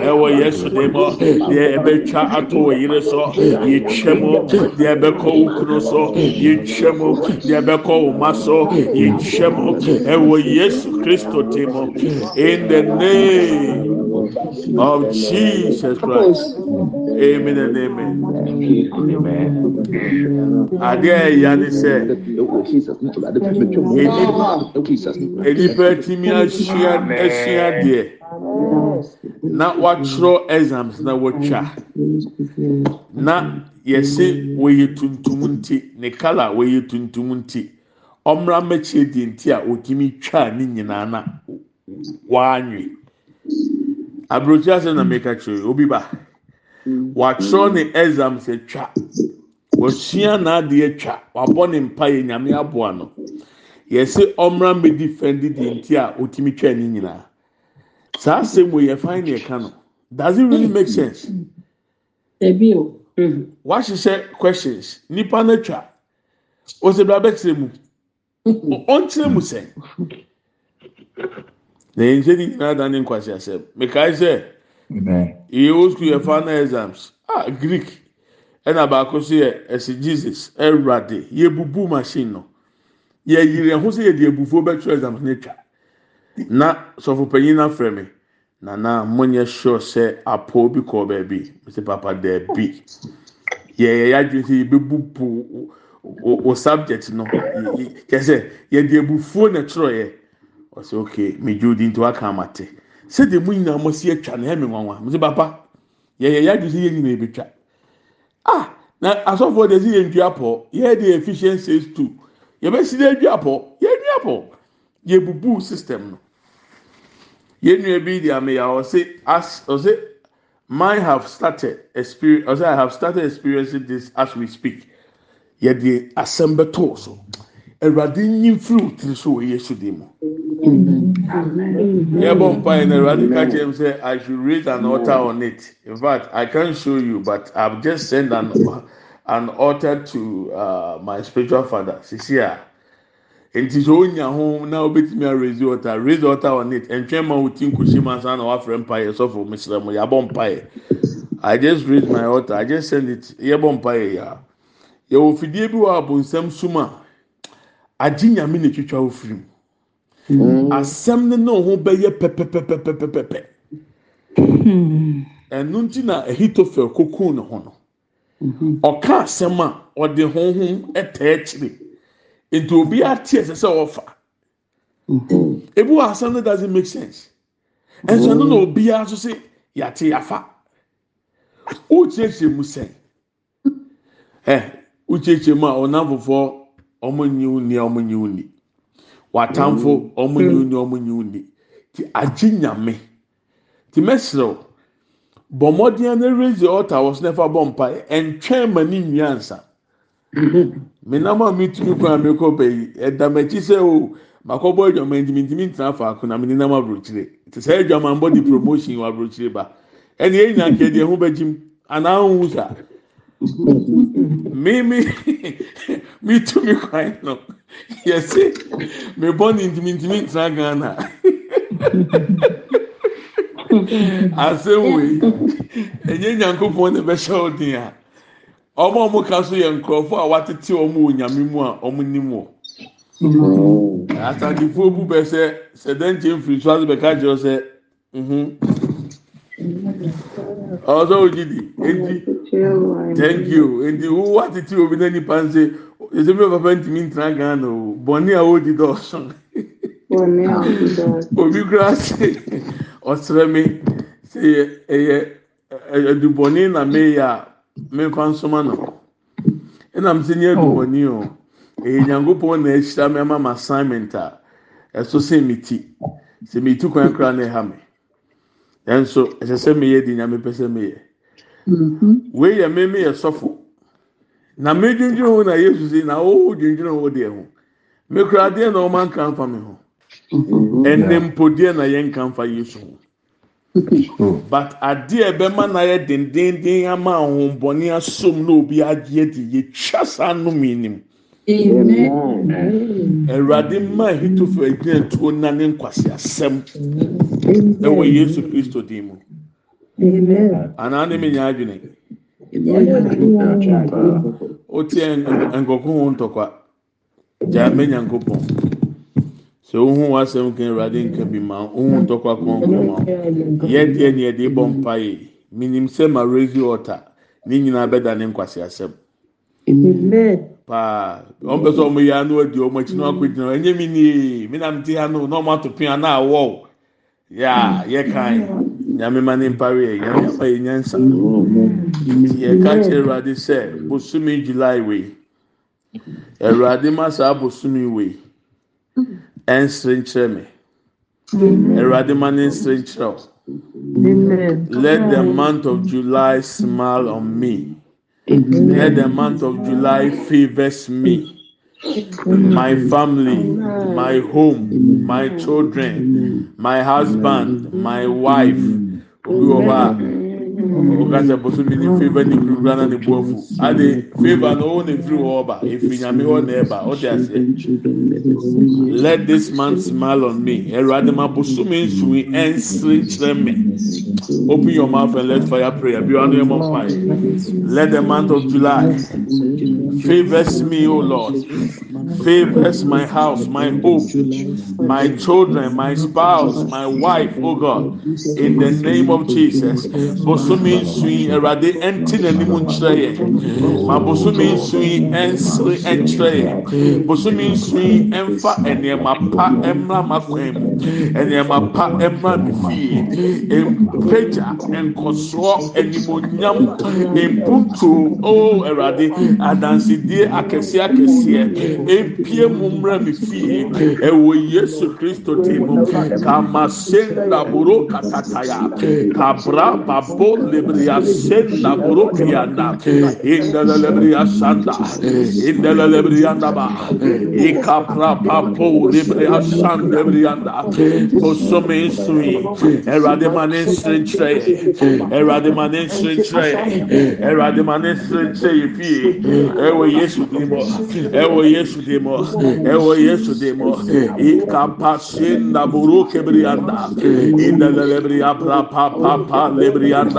[0.09, 1.03] ɛwɔ yesu dɛmɔ
[1.49, 3.31] deɛ ɛbɛtwa ato wɔ yere so
[3.71, 4.21] yɛtwɛm
[4.77, 6.99] deɛ ɛbɛkɔ wo kunu so yɛtwɛm
[7.45, 9.55] deɛ ɛbɛkɔ wo ma so yɛtwɛm
[10.05, 11.91] ɛwɔ yesu kristo ti mu
[12.35, 14.08] in the name
[14.77, 16.55] of jesus christ.
[16.57, 18.23] Amen and amen.
[20.79, 21.91] Adeɛ a ɛyɛ ne sɛ
[25.45, 26.91] enipa timi ahyia
[27.23, 28.01] ahyia deɛ
[29.43, 31.71] na watwerɛ exams na watwa.
[33.13, 37.69] Na yɛsi wɔyɛ tuntum nti ne kala wɔyɛ tuntum nti.
[38.25, 41.23] Ɔmra mɛkyɛ di nti a otimi twa ne nyinaa na
[42.29, 42.89] wanwe
[44.29, 46.09] aburokyi asɛm na mɛka kyerɛ obi ba
[47.15, 48.91] watwerɛ ne exams atwa
[49.77, 51.21] wasua n'adeɛ twa.
[51.35, 53.11] Wabɔ ne mpa yɛ nyame aboa no.
[53.89, 57.23] Yɛsi ɔmra mɛdi fɛn di di nti a otimi twa ne nyinaa.
[58.17, 59.73] Saa asɛm wo yɛ fain na yɛka no.
[60.15, 61.31] Does it really make sense.
[62.41, 62.95] Ebi o.
[63.65, 64.99] Wahyehyɛ questions.
[65.09, 65.83] Nipa no atwa
[66.81, 67.69] osebra bɛkyerɛ mu.
[68.45, 69.67] Ɔnkyerɛ mu sɛn
[71.99, 74.43] na yɛn nhyɛ ne nyinaa da ne nkwasi asɛm mekae sɛ
[75.51, 77.11] yɛ old school yɛ final exams.
[77.27, 78.01] Ah greek.
[78.65, 80.51] Ɛna baako so yɛ ɛsi jesus.
[80.57, 82.45] Ɛwurade yɛ bubu machine no.
[83.27, 85.55] Yɛ yiri ɛho sɛ yɛde ebufuo bɛtwerɛ exams ne twa
[86.49, 88.03] na sɔfopanyin na fɛ mi
[88.61, 91.51] nana monyɛ sure sɛ apɔ bi kɔ baabi.
[91.67, 91.83] Mr.
[91.83, 92.81] Papa dɛbi
[93.77, 95.67] yɛyɛ yadwin sɛ yɛbɛbubu
[96.23, 97.25] o subject no.
[97.25, 100.18] Kyɛ sɛ yɛde ebufuo na twerɛ yɛ.
[100.79, 102.69] ɔsɛ ok megye odi nti waka ama te.
[103.07, 105.01] Sɛdeɛ mu nyinaa mo si atwa na ɛmi nwanwa.
[105.01, 105.59] Mo sɛ papa
[106.19, 107.47] yɛyɛ yɛ adwesɛ yɛ nyinaa ebitwa
[108.45, 112.09] ah na asɔfoɔ deɛ si yɛ ndua pɔ yɛ de Ephesians six two.
[112.61, 114.45] Yɛbɛsi de adua pɔ yɛ adua pɔ
[115.07, 116.19] yɛ system no.
[117.63, 119.99] Yɛ nua bi de ameya ɔsɛ as ɔsɛ
[120.67, 124.87] mine have started experience ɔsɛ I have started experiencing this as we speak.
[125.61, 127.19] Yɛde asɛm bɛtɔɔ so.
[127.81, 130.05] Awurade nyi firi tiri so wɔ yesu di mu.
[132.19, 135.41] Yɛbɔ mpa yɛn na awurade ka kyerɛ mu sɛ i should raise an altar on
[135.41, 135.75] it.
[135.85, 138.51] In fact i can't show you but i have just sent an
[139.27, 142.59] an altar to uh, my spiritual father sisi a
[143.57, 146.89] nti sɛ onya ho na obetumi a raise altar raise altar on it.
[146.89, 150.29] Ntwɛn ma o ti nkusi ma san na wafrɛ mpa yɛ sɔfo mesrɛ mo yabɔ
[150.29, 150.65] mpa yɛ
[151.41, 152.55] i just raise my altar.
[152.55, 153.21] I just send it.
[153.39, 154.37] Yɛbɔ mpa yɛ ya
[155.11, 156.98] yɛwɔ fidie bi wɔ abonsam sum a
[157.99, 159.33] agye nyame na etwitwa ofiri
[160.29, 163.39] mu asɛm ne ne ho bɛyɛ pɛpɛpɛpɛpɛpɛ
[165.51, 167.73] ɛnu nti na ehitofel kokoo ne ho no
[168.83, 171.71] ɔka asɛm a ɔde honhom ɛtɛ akyire.
[172.51, 174.03] Nti obi ate ɛsɛ sɛ ɔfa.
[175.75, 177.29] Ebi wɔ asɛm no doesn't make sense.
[178.07, 179.41] Ɛnso ɛno na obiara nso sɛ
[179.75, 180.45] yate yafa.
[181.89, 182.89] Wokyerɛkyerɛ mu sɛn?
[184.47, 184.71] Ɛ
[185.09, 186.58] wokyerɛkyerɛ mu a ɔnam fofoɔ
[187.03, 188.43] ɔmo nyi wo ni ɔmo nyi wo ni
[189.33, 191.45] watamfo ɔmo nyi wo ni ɔmo nyi wo ni
[191.93, 192.95] ti agye nyame.
[193.91, 194.55] Ti mɛsirɛw
[195.51, 198.99] bɔ mmɔden na raise the altar wɔ so na ɛfa bɔ mpa ɛntwɛn ma ne
[198.99, 199.63] nwia nsa
[201.05, 205.67] menam a metumi kwan mi kɔ bɛyi ɛda m'akyi sɛ o makɔbɔ adwama ntumi ntumi
[205.73, 209.71] ntena faako na mene nam aburokyire te sɛ adwama mbɔ de promotion wɔ aburokyire ba.
[210.19, 211.55] Ɛna yɛn nyinaa nkɛ deɛ ho bɛgyim
[211.89, 212.75] anaa ho sa.
[213.41, 215.05] Mímí
[216.21, 217.37] mi tumi kwan no.
[218.05, 218.53] Yɛsi
[219.17, 220.89] mi bɔ ne ntumi ntumi ntena ghana.
[224.35, 225.19] Asɛm wei
[226.07, 227.93] ɛnyɛ nyankopɔn na ɛbɛhyɛ ɔden a
[228.81, 232.03] ɔmo a ɔmo ka so yɛ nkurɔfo a watete ɔmo wɔ nyame mu a ɔmo
[232.03, 232.47] nim wɔ
[234.19, 237.63] asadefoɔ bu bɛ sɛ sɛ dɛnkyɛn firi so ase bɛka kyerɛ sɛ
[240.97, 242.15] ọzọ ojidi edi
[243.17, 243.65] thank you.
[243.87, 245.61] Edi wo atete obi na nipa nse
[246.17, 249.25] ese mi papa ntumi ntina gan na o bọni a odi dọọsùn
[251.41, 252.27] obi kura se
[253.11, 253.63] ọsẹrẹ
[254.31, 254.39] se
[254.95, 255.17] ẹyẹ
[256.11, 257.29] ẹdubọni na meya
[257.95, 258.73] mekọ nsọma na.
[259.97, 261.19] Ẹna m sị nye edubọni o
[261.87, 264.39] eyi nyankopɔn na ehyia m ama m assignment a
[264.99, 265.77] ɛso sɛ mi ti.
[266.49, 267.75] Sɛ mi ti kwan kura na ɛha mi.
[268.87, 270.97] Ɛnso ɛsɛ sɛ mi yɛ di nyame pɛ sɛ mi yɛ
[272.33, 273.57] wei yɛ mi mi yɛ sɔfo.
[274.57, 277.45] Na mi dwendwen ho na yesu si na o dwendwen ho deɛ ho.
[278.09, 279.79] Mi kura adeɛ na ɔmo anka nfa mi ho.
[280.83, 282.97] Ɛnɛ mpo deɛ na yɛn nka nfa yesu ho.
[284.49, 290.33] But adeɛ bɛma na yɛ dendenden ama ahombɔni asom na obi agye di yɛtwa saa
[290.33, 291.01] nnome nim
[293.29, 296.61] awurade mma ahitofo agyina tuo na ne nkwasi asɛm
[297.53, 299.15] ɛwɔ yesu kristo din mu.
[300.77, 301.79] Anaa ne mi nya adwene.
[304.69, 306.45] O tie nkɔkɔ ho ntɔkwa
[307.51, 308.39] gyaa mɛ nyankopɔn.
[309.63, 312.97] Sɛ ohun w'asɛm kan awurade nka bi ma ohun ntɔkwa kɔnkɔn ma
[313.67, 317.03] yɛ deɛ ne yɛde bɔ mpa yi minim sɛ ma raise altar.
[317.45, 318.91] Ne nyinaa bɛda ne nkwasi asɛm
[320.65, 321.21] paa.
[321.41, 323.87] Wɔn pɛ sɛ wɔn yɛ ano adi wɔn akyi na wɔn akɔ gyina ɛnyɛ mi
[323.87, 324.47] nie.
[324.47, 326.68] Mi nam ti ha no na wɔn ato pin ana awɔ
[327.31, 328.41] a yɛ kan
[328.97, 330.97] nyame ma ne mpare yɛ nyame ama yɛ nyansa.
[332.41, 335.15] Yɛ ka kyerɛ awurade sɛ bosomi july wei
[336.41, 338.17] awurade ma saa bosomi wei
[339.47, 340.43] ɛnsere nkyerɛ mi
[341.79, 343.29] awurade ma ne nsere nkyerɛ o
[344.69, 347.75] let the month of july smile on me.
[348.29, 351.38] Let the month of July favors me,
[352.25, 353.55] my family,
[353.85, 356.11] my home, my children,
[356.57, 358.81] my husband, my wife.
[360.59, 363.35] Okasa bosomi ni favor ni ni.
[363.59, 365.17] Ade favor na na efiri
[365.75, 366.51] efiri nyame na.
[368.91, 370.71] Let this man smile on me.
[370.71, 373.53] Ɛwurade ma bosomi nsumi ɛnsiri kyerɛ me.
[374.49, 376.01] Open your mouth and let fire prayer.
[376.01, 376.91] Be on your mouth.
[377.63, 378.97] Let the month of July
[380.01, 381.35] favors me, O Lord.
[382.23, 384.07] Favors my house, my home,
[384.79, 388.05] my children, my spouse, my wife, O God.
[388.37, 389.87] In the name of Jesus.
[390.49, 393.85] Bosomi nsui Erade ɛnti n'anim nkyerɛ yɛn.
[393.87, 397.05] Ma bosomi nsui ɛnsere ɛnkyerɛ yɛn.
[397.05, 400.69] Bosomi nsui ɛnfa nneɛma pa ɛmra ma kwan mu.
[401.13, 402.97] Nneɛma pa ɛmra mi fie.
[403.61, 406.57] Mpagya nkɔsoɔ animonyam
[407.13, 409.05] mpuntuo o Erade
[409.39, 411.43] adansidie akɛseɛ akɛseɛ
[411.87, 413.69] epie mu mmerɛ mi fie
[414.01, 415.85] ɛwɔ Yesu Kristo ti mu
[416.25, 418.65] kamasenda buro katataya
[419.13, 422.67] kabra babo lebriya senda burukiya na
[423.23, 424.73] indele lebriya sanda
[425.49, 426.67] indele lebriya ndaba
[427.49, 430.53] ikapra papo lebriya sanda lebriya nda
[431.21, 432.33] kosome nsui
[432.95, 434.31] erade mane nsirikire
[435.11, 436.49] erade mane nsirikire
[437.29, 438.99] erade mane nsirikire yi fie
[439.65, 440.59] ɛwɔ yesu di mɔ
[441.21, 442.15] ɛwɔ yesu di mɔ
[442.73, 443.69] ɛwɔ yesu di mɔ
[444.29, 446.77] ikapa senda burukiya lebriya nda
[447.45, 450.18] indele lebriya pra pa pa pa lebriya nda.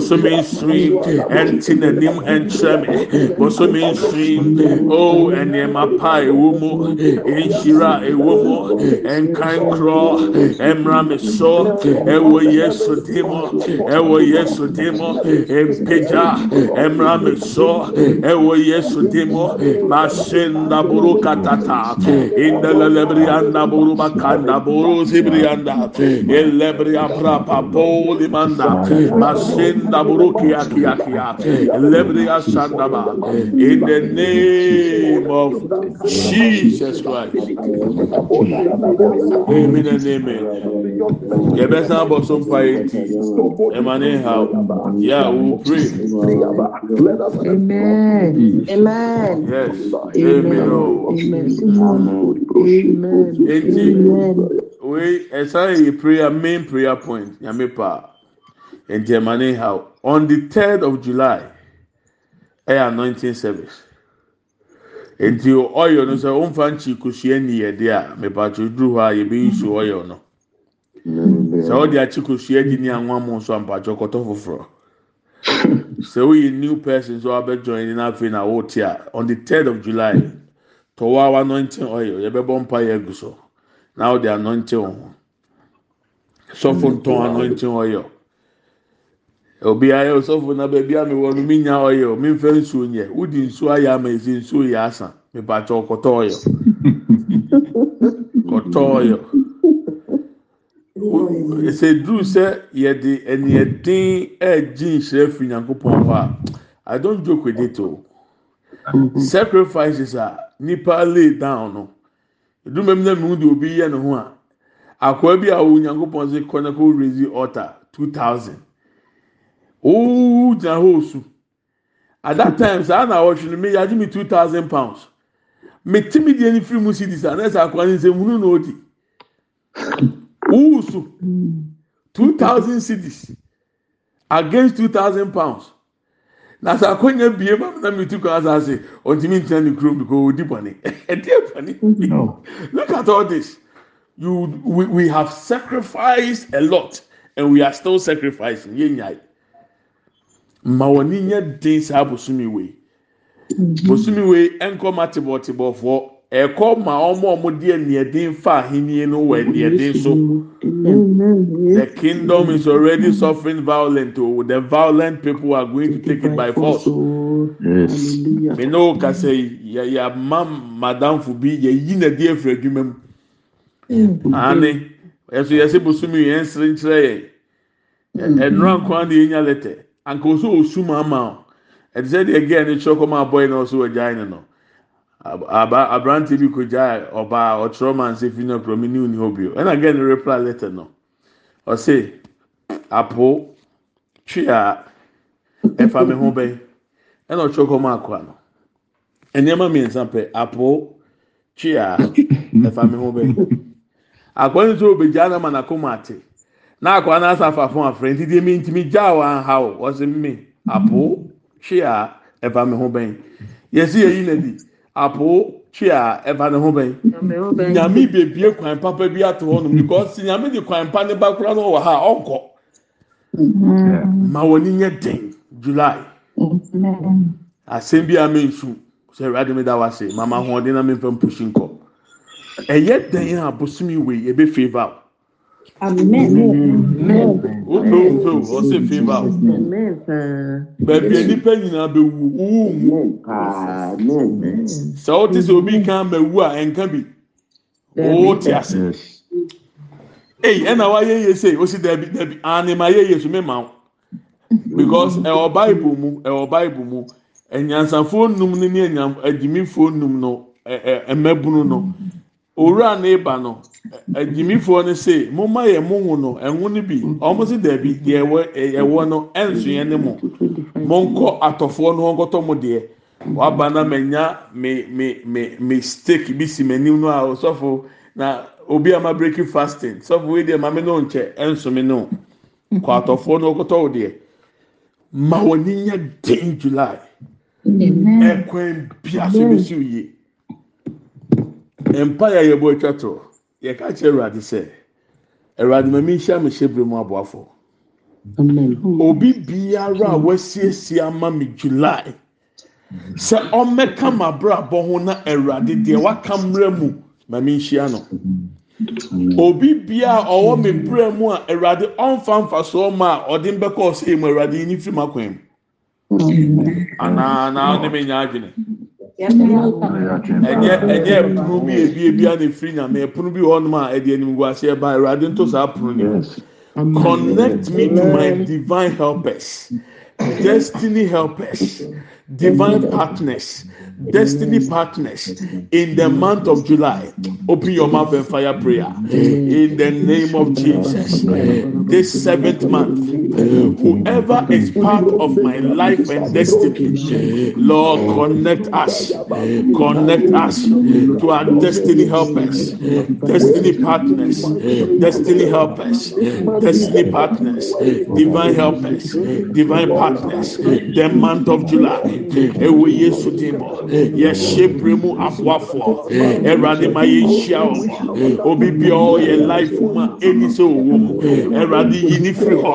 [0.00, 0.82] bosomi nsui
[1.40, 2.96] ɛnti n'anim ɛnkyerɛ me
[3.38, 4.28] bosomi oh, nsui
[4.88, 8.56] o ɛnneɛma pa ɛwɔ mu nhyira ɛwɔ mu
[9.14, 10.00] ɛnkan korɔ
[10.68, 11.76] ɛmra me so
[12.14, 13.40] ɛwɔ yesu demo
[13.96, 16.24] ɛwɔ yesu demo mpagya
[16.84, 17.68] ɛmra me so
[18.30, 19.44] ɛwɔ yesu demo
[19.88, 21.94] basenda buru katata
[22.46, 25.92] indalelebrianda buru bakanda buru zibrianda
[26.40, 28.68] elebria brapa poli manda
[29.20, 31.36] basenda Sandaburu Kia Kia Kia.
[31.72, 33.16] Lebria Sandaba.
[33.58, 35.70] In the name of
[36.18, 37.52] Jesus Christ.
[39.50, 40.48] Amen and amen.
[41.54, 43.10] Yabesa Bosom Piety.
[43.70, 44.56] Emmanuel.
[44.98, 45.96] Yeah, we pray.
[47.46, 48.64] Amen.
[48.68, 49.42] Amen.
[49.42, 49.96] Yes.
[50.16, 50.26] Amen.
[50.26, 50.68] Amen.
[50.72, 51.18] Oh.
[52.66, 53.42] Amen.
[53.48, 54.52] Amen.
[54.82, 58.10] We, as I pray, main prayer point, Yamipa.
[58.98, 61.42] Nti ɛma ne ha on the third of july
[62.66, 63.82] ɛyɛ anointing service.
[65.18, 69.14] Nti oil no sɛ ɔmfa nkyi kosua ni yɛ de a mipatso duru hɔ a
[69.24, 70.20] yɛbɛyi su oil no.
[71.06, 74.66] Sɛ ɔde akyi kosua di ni anwa mu nso ampatso kɔtɔ foforɔ
[76.00, 79.82] sɛ woyɛ new person so abɛjoin ni n'afei na wɔte a on the third of
[79.82, 80.14] july
[80.96, 83.36] tɔwɔ awa anointing oil yɛbɛbɔ mpa yɛ gu so
[83.96, 84.80] na ɔde anointing.
[84.80, 85.14] Ho
[86.52, 88.10] sɔfo ntɔn anointing oil.
[89.62, 92.16] obiara yɛ ɔsɔfo na baabi a mewɔ no mi nya ɔyɛ o.
[92.16, 93.08] Mi nfɛ nsuo nyɛ.
[93.10, 95.12] Wodi nsuo ayɛ ama esi nsuo yɛ asa.
[95.34, 96.36] Mipatsɛ ɔkɔtɔ ɔyɛ
[98.48, 99.18] kɔtɔ ɔyɛ
[101.68, 106.36] ɛsɛ duru sɛ yɛde ɛniɛ den ɛɛgye nhyerɛ fi nyankopɔn hɔ a
[106.86, 108.04] i don joke with it o.
[109.18, 111.88] Sacrifices a nipa lay down no
[112.66, 114.32] edumem na mihu de obi yɛ ne ho a
[115.00, 118.56] akɔɛ bi a wo nyankopɔn sɛ kɔnɛkɔ raise altar two thousand.
[119.82, 121.24] Ooo gyina hɔ osu
[122.22, 125.06] at that time saa na ɔhwɛ no mi yagye mi two thousand pounds.
[125.84, 128.46] Mi ti mi deɛ ni firi mu cedis a n'ɛsɛ akɔa ne nsɛm hunu na
[128.46, 128.76] odi.
[130.48, 131.10] Wusu
[132.12, 133.34] two thousand cedis
[134.30, 135.72] against two thousand pounds.
[136.60, 140.34] Na sɛ akɔnya bie ma na mi tu kwan asase ɔntumi ntina ne kurom because
[140.34, 140.74] odi bɔne
[141.08, 143.56] ɛdi bɔne look at all this.
[144.18, 147.00] You we, we have sacrificed a lot
[147.38, 148.74] and we are still sacrificing.
[148.76, 149.18] Yɛ nyaa
[150.64, 152.74] ma wɔn nyɛ den saa bosomi wei
[153.86, 156.00] bosomi wei ɛnkɔ ma tebɔtebɔfoɔ
[156.32, 160.46] ɛkɔ ma wɔn a wɔn de ɛniɛden fa ahenni no wɔ ɛniɛden so.
[160.62, 164.16] The kingdom is already suffering violent.
[164.18, 166.86] Oh, the violent people are going to take it by force.
[166.86, 172.84] Me no kasa ya ya mam madam fu bi ya yi na di efra adwuma
[172.84, 172.94] mu.
[174.34, 174.92] Ane,
[175.32, 177.00] ɛso yɛsɛ bosomi yɛn nsere nkyerɛ
[178.18, 178.38] yɛn.
[178.38, 179.89] Ɛnura nkwan de lɛtɛ.
[180.06, 181.44] Anka osu ma ama o.
[181.94, 184.44] Ɛte sɛ deɛ gɛɛ ne kyerɛ kɔma abɔɛ na ɔso wɔ gyae ne no.
[185.24, 189.34] Aba aberante bi ko gyae ɔbaa ɔkyerɛ ma nse fi na kuro mi ni hɔ
[189.36, 189.50] bio.
[189.54, 190.88] Ɛna gɛɛ ne reply letter no.
[191.66, 192.12] Ɔse
[192.90, 193.54] apo
[194.26, 194.84] twi a
[195.64, 196.58] ɛfa mi ho bɛn
[197.28, 198.34] ɛna ɔkyerɛ kɔma akɔa no.
[199.34, 200.96] Nneɛma mmiɛnsa pɛ apo
[201.56, 203.66] twi a ɛfa mi ho bɛn.
[204.36, 206.22] Akɔa nso obegya na ma na kɔma ate.
[206.80, 209.76] Na akɔa na asa afa fún afrɛ nti deɛ mi ntumi gya wa ha o.
[209.80, 211.26] Ɔse mi apo
[211.62, 212.10] twi a
[212.42, 213.16] ɛfa mi ho bɛn.
[213.72, 214.56] Yɛsi yɛ yi na di.
[214.96, 216.94] Apo twi a ɛfa ne ho bɛn.
[217.74, 221.34] nyame bebie kwan papa bi ato hɔ nom because nyame de kwan pa ne ba
[221.36, 222.40] kora no wɔ ha ɔnkɔ
[224.32, 225.98] ma wɔn ani nyɛ den july.
[227.68, 228.74] Asɛm bi a me nsu.
[229.12, 230.08] Sɛ ɛwurade mi da wa se.
[230.14, 231.68] Mama ahoɔden na mi nfɛ mpushi nkɔ
[232.68, 234.92] ɛyɛ den a bosomi wei ebe favour
[237.66, 239.30] wodɔ mpɛ wo ɔsɛ fii ba wo
[240.86, 243.00] baabi a nnipa nyinaa bɛwu wowu mu
[245.04, 247.00] sɛ wote sɛ obi ka mawu a ɛnka bi
[247.96, 248.76] wowote ase
[250.42, 253.70] ei ɛna woayɛ yie sei wosi dabi dabi anema ayɛ yie so mema wo
[254.76, 257.06] because ɛwɔ bible mu ɛwɔ bible mu.
[257.52, 261.92] Anyansafoɔ num ne ne agyimifoɔ num no ɛmɛbunu no
[262.60, 263.62] owura ne ba no
[264.14, 267.00] ɛdimifoɔ no se mo ma yɛ mo ŋu no ɛŋu no bi.
[267.00, 268.20] Ɔmo si dɛbi deɛ
[268.76, 270.18] ɛwɔ no ɛnso yɛn ne mo.
[270.76, 272.82] Mo nkɔ atɔfoɔ no nkɔtɔ mo deɛ.
[273.34, 277.84] Waba na mɛ nya me me me me steak bi si m'anim no a ɔsɔfo
[278.14, 282.08] na obi a ma break fasting sɔfo wei deɛ maame no nkyɛ ɛnso mi no.
[282.74, 284.12] Kɔ atɔfoɔ no nkɔtɔ wo deɛ.
[285.12, 286.98] Ma wɔn ni nya den july.
[287.66, 290.10] Ɛkwan bia so bi si yie.
[292.04, 293.20] Mpa yɛ yɛ bɔ atwa to.
[293.62, 294.68] Yɛ ka kyerɛ awurade sɛ
[295.58, 297.46] awurade ma mi nhyia mi hyɛ bere mu aboafo
[299.00, 302.14] obi biara a wasiesie ama mi july
[303.14, 308.00] sɛ ɔmmɛka ma abrabɔ ho na awurade deɛ waka mmerɛ mu ma mi nhyia no.
[309.38, 313.58] Obi bia a ɔwɔ mi brɛ mu a awurade ɔnfa nfa so ɔma a ɔde
[313.58, 315.02] mbɛkɔ ɔsɛ mu awurade yi ni firi mu.
[315.02, 315.38] Akwan
[316.08, 316.64] mu
[316.98, 318.52] anaa naa ɔne mi nya adwene.
[319.20, 320.72] Ɛnyɛ
[321.20, 323.06] ɛpono bi ebie bia na efiri nyame.
[323.06, 326.22] Ɛpono bi hɔnom a ɛde anim gu aseɛ ba awurade nto saa pono ne
[327.02, 329.72] connect me to my divine helpers.
[330.18, 331.82] Destiny helpers
[332.36, 333.64] divine partners,
[334.10, 335.28] destiny partners
[335.72, 337.12] in the month of July.
[337.48, 341.22] Open your mouth and fire prayer in the name of Jesus.
[341.90, 343.10] This seventh month,
[343.80, 349.10] whoever is part of my life and destiny, Lord, connect us,
[349.76, 352.72] connect us to our destiny helpers,
[353.26, 354.42] destiny partners,
[355.00, 356.12] destiny helpers,
[356.60, 357.72] destiny partners,
[358.14, 359.12] divine helpers,
[359.52, 360.56] divine partners.
[360.58, 362.19] The month of July,
[362.60, 366.10] ewo Yesu dimo, yɛhyɛ bere mu aboafoɔ,
[366.44, 371.14] ɛwurade ma yɛnhyia wɔn, obi bia ɔyɛ life mu a ɛni sɛ ɔwɔ mu,
[371.58, 372.74] ɛwurade yi ni firi hɔ,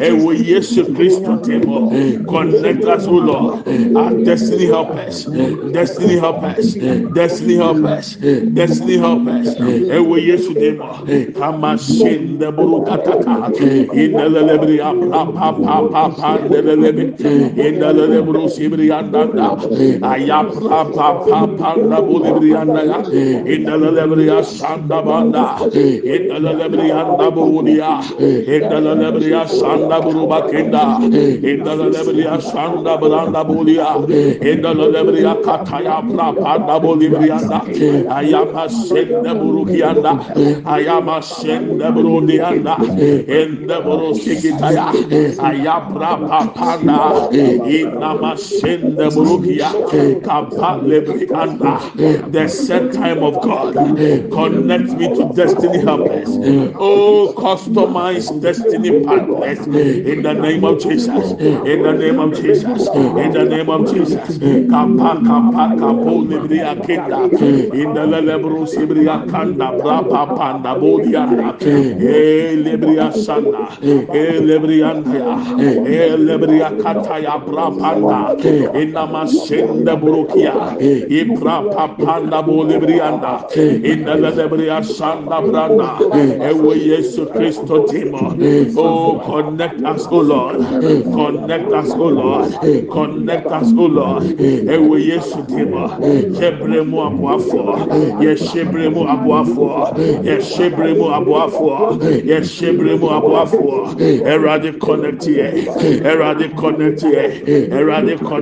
[0.00, 1.90] ɛwɔ Yesu Kristo dimo,
[2.26, 3.66] connect us, O Lord,
[3.96, 5.24] our destiny helpers,
[5.72, 6.74] destiny helpers,
[7.14, 13.52] destiny helpers, destiny helpers, ɛwɔ Yesu dimo, kama shin de buru katata,
[18.82, 19.22] brianda
[20.02, 22.98] aya pa pa pa pa na boli brianda ya.
[23.46, 25.46] İndala le bria sanda banda.
[26.14, 28.00] İndala le brianda bodia
[28.46, 30.98] indala le bria sanda buruba kenda
[31.50, 33.90] indala le bria sanda branda bodia
[34.50, 37.60] indala le bria kataya pa pa na boli brianda
[38.10, 40.12] aya pa sende burukianda
[40.66, 42.76] aya ma sende burudianda
[43.28, 44.86] ende buru sikitaya.
[45.38, 46.70] Aya pra pa pa
[48.62, 49.70] sende burukia,
[50.22, 51.74] kapa lebri anda,
[52.30, 53.74] the set time of God,
[54.30, 56.30] connect me to destiny helpers,
[56.78, 61.32] oh customized destiny partners, in the name of Jesus,
[61.72, 64.38] in the name of Jesus, in the name of Jesus,
[64.70, 67.20] kapa kapa kapo lebri akenda,
[67.74, 74.40] in the lebru sibri akanda, brapa panda bodianda, eh, e eh, lebria sana, e eh,
[74.40, 75.34] lebrianda,
[75.86, 78.36] e lebria kataya brapanda,
[79.26, 85.40] senda burukia, e brapa panda bo lebrianda, in the lebria sanda
[86.00, 88.36] e wo Yesu Christo timo,
[88.76, 90.58] oh connect us, oh Lord,
[91.14, 92.52] connect us, oh Lord,
[92.90, 95.88] connect us, oh Lord, e wo Yesu timo,
[96.38, 98.36] shebre mu aboafo, ye
[99.08, 99.92] aboafo,
[100.24, 100.40] ye
[101.08, 102.40] aboafo, ye
[103.10, 105.66] aboafo, erade connect ye,
[106.04, 107.02] erade connect
[107.46, 108.41] erade connect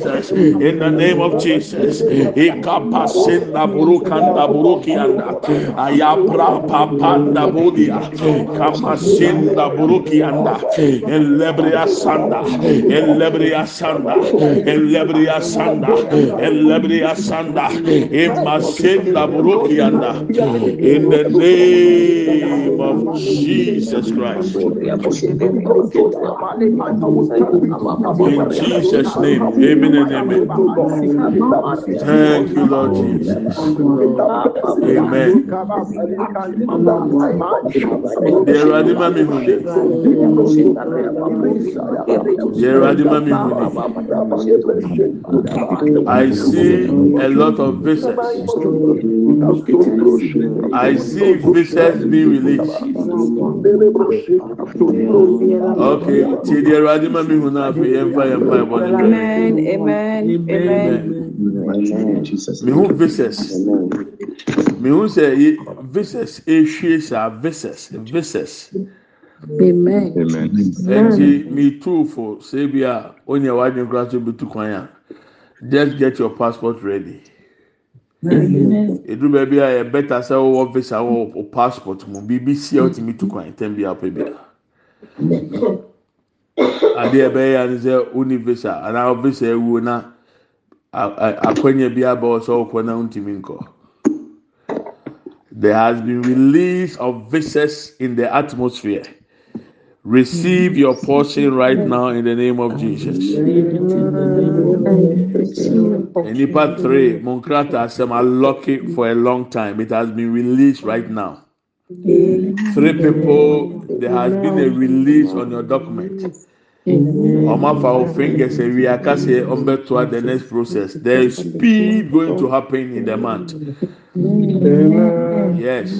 [0.00, 0.62] Mm.
[0.62, 2.02] in the name of Jesus.
[2.02, 5.40] Ikapasinda burukanda burukianda,
[5.76, 8.00] ayabra pa panda bulia,
[8.56, 10.54] kamasinda burukianda,
[11.08, 12.40] elebria sanda,
[12.88, 14.14] elebria sanda,
[14.66, 15.88] elebria sanda,
[16.40, 17.66] elebria sanda,
[18.24, 20.12] imasinda burukianda,
[20.80, 24.56] in the name of Jesus Christ.
[28.20, 30.64] In Jesus' name, amen in the name of
[32.00, 33.76] Thank you, Lord Jesus.
[34.84, 35.46] Amen.
[38.46, 39.56] Dear Adima Mihune.
[42.58, 43.70] Dear Adima Mihune.
[46.08, 46.84] I see
[47.16, 48.16] a lot of visitors.
[50.72, 52.82] I see visitors being released.
[55.78, 56.22] Okay,
[56.62, 58.40] Dear Adima Mihune, I pray for your
[59.00, 59.79] Amen.
[62.64, 63.38] mehu visas
[64.80, 65.56] mehu sɛ
[65.92, 68.70] visas ehwie saa visas visas
[71.00, 74.88] nti metuu fo sɛ bi a onye wadwin kura so bi tu kwan a
[75.68, 77.20] just get your passport ready.
[78.22, 82.20] Eduru baabi a yɛ bɛta sɛ wɔwɔ visa wɔ passport mu.
[82.20, 85.89] Biribi si a wotumi tu kwan tɛm bi a bi a.
[86.60, 90.04] Ɛbɛyɛ sɛ uni visa anaa visa ewuo na
[90.92, 93.66] bi aba ɔkɔ na ntumi nkɔ.
[95.52, 99.02] There has been release of visas in the atmosphere.
[100.04, 103.18] Receive your portion right now in the name of Jesus.
[106.32, 109.80] Nipa three, Monkrata Asem lucky for a long time.
[109.80, 111.44] It has been released right now.
[111.88, 116.46] Three people, there has been a release on your document.
[116.86, 120.94] Ọmọ afa o fingers ewi akase ọmọ to the next process.
[120.94, 123.54] There is speed going to happen in the month.
[125.58, 125.92] Yes.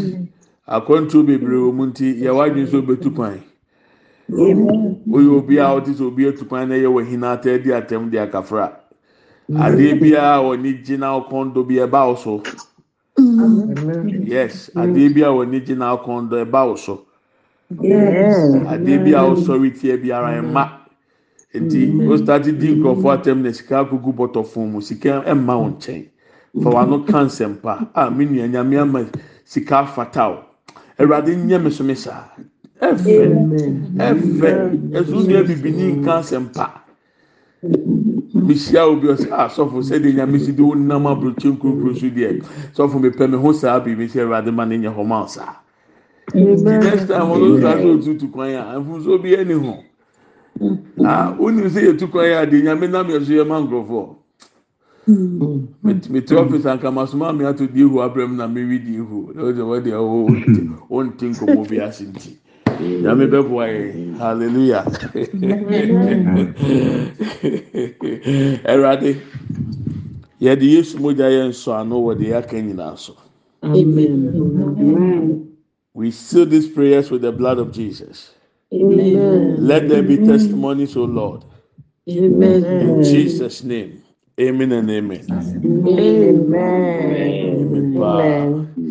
[0.67, 3.43] Akwantuo bebree wɔ mu nti yɛ wadwi nso betu kwan.
[4.31, 8.11] Oyɛ obi a ɔte sɛ obi etu kwan na yɛ wɔ hin ata di atɛm
[8.11, 8.73] di akafra.
[9.51, 12.43] Adeɛ biara wɔ ne gyina ɔkɔndo bi ɛba so.
[14.25, 14.71] Yes.
[14.75, 17.07] Adeɛ bi a wɔ ne gyina ɔkɔndo ɛba wo so
[17.71, 20.65] adeɛ bi a ɔsɔre tie biara ɛma
[21.55, 24.81] nti o start di nkurɔfoɔ atɛm na sika agugu bɔtɔ fon mu.
[24.81, 26.05] Sika ɛma wɔn nkyɛn
[26.63, 29.07] fa wɔn ano ka nsɛmpa a mi nua nyame ama
[29.45, 30.39] sika afata o.
[30.99, 32.25] Awurade nyɛ mi so mi saa
[32.83, 33.31] ɛfɛ.
[33.97, 34.51] Ɛfɛ.
[34.91, 36.71] Ɛso nua bibini nka nsɛmpa
[38.35, 42.43] mehyia obi ɔsɛ asɔfo sɛdeɛ nyame si de wonam aburokye nkurokuro so deɛ?
[42.75, 45.60] Sɔfo mepɛ me ho saa biribi sɛ awurade ma ne nyɛ hɔ ma saa
[46.35, 49.75] next time ɔno nsa sɛ otutu kwan a mfunso bi ɛni ho
[51.05, 54.17] ah wonim sɛ yɛtu kwan a deɛ nyame nam yɛ so yɛ ma nkurɔfoɔ
[56.11, 59.91] mete ɔfis ankamasoma mi ato di ihu abirɛm na mi wi di ihu ɔde ɔde
[59.91, 60.29] ɔwɔ
[60.91, 62.37] ɔnti nkɔmɔ bi ase nti
[62.81, 64.85] nyame bɛ bɔ ayɛ hallelujah.
[68.65, 69.17] Ɛwurade
[70.41, 73.15] yɛde yesu mogya yɛ nsɔ ano wɔ de yɛaka nyinaa so
[75.95, 78.35] we seal these prayers with the blood of jesus
[78.73, 79.67] Amen.
[79.67, 81.45] let there be testimonies o lord
[82.09, 82.65] Amen.
[82.65, 84.03] in jesus name
[84.41, 85.27] amen and amen.
[85.65, 87.95] Amen.
[87.95, 88.67] Wow.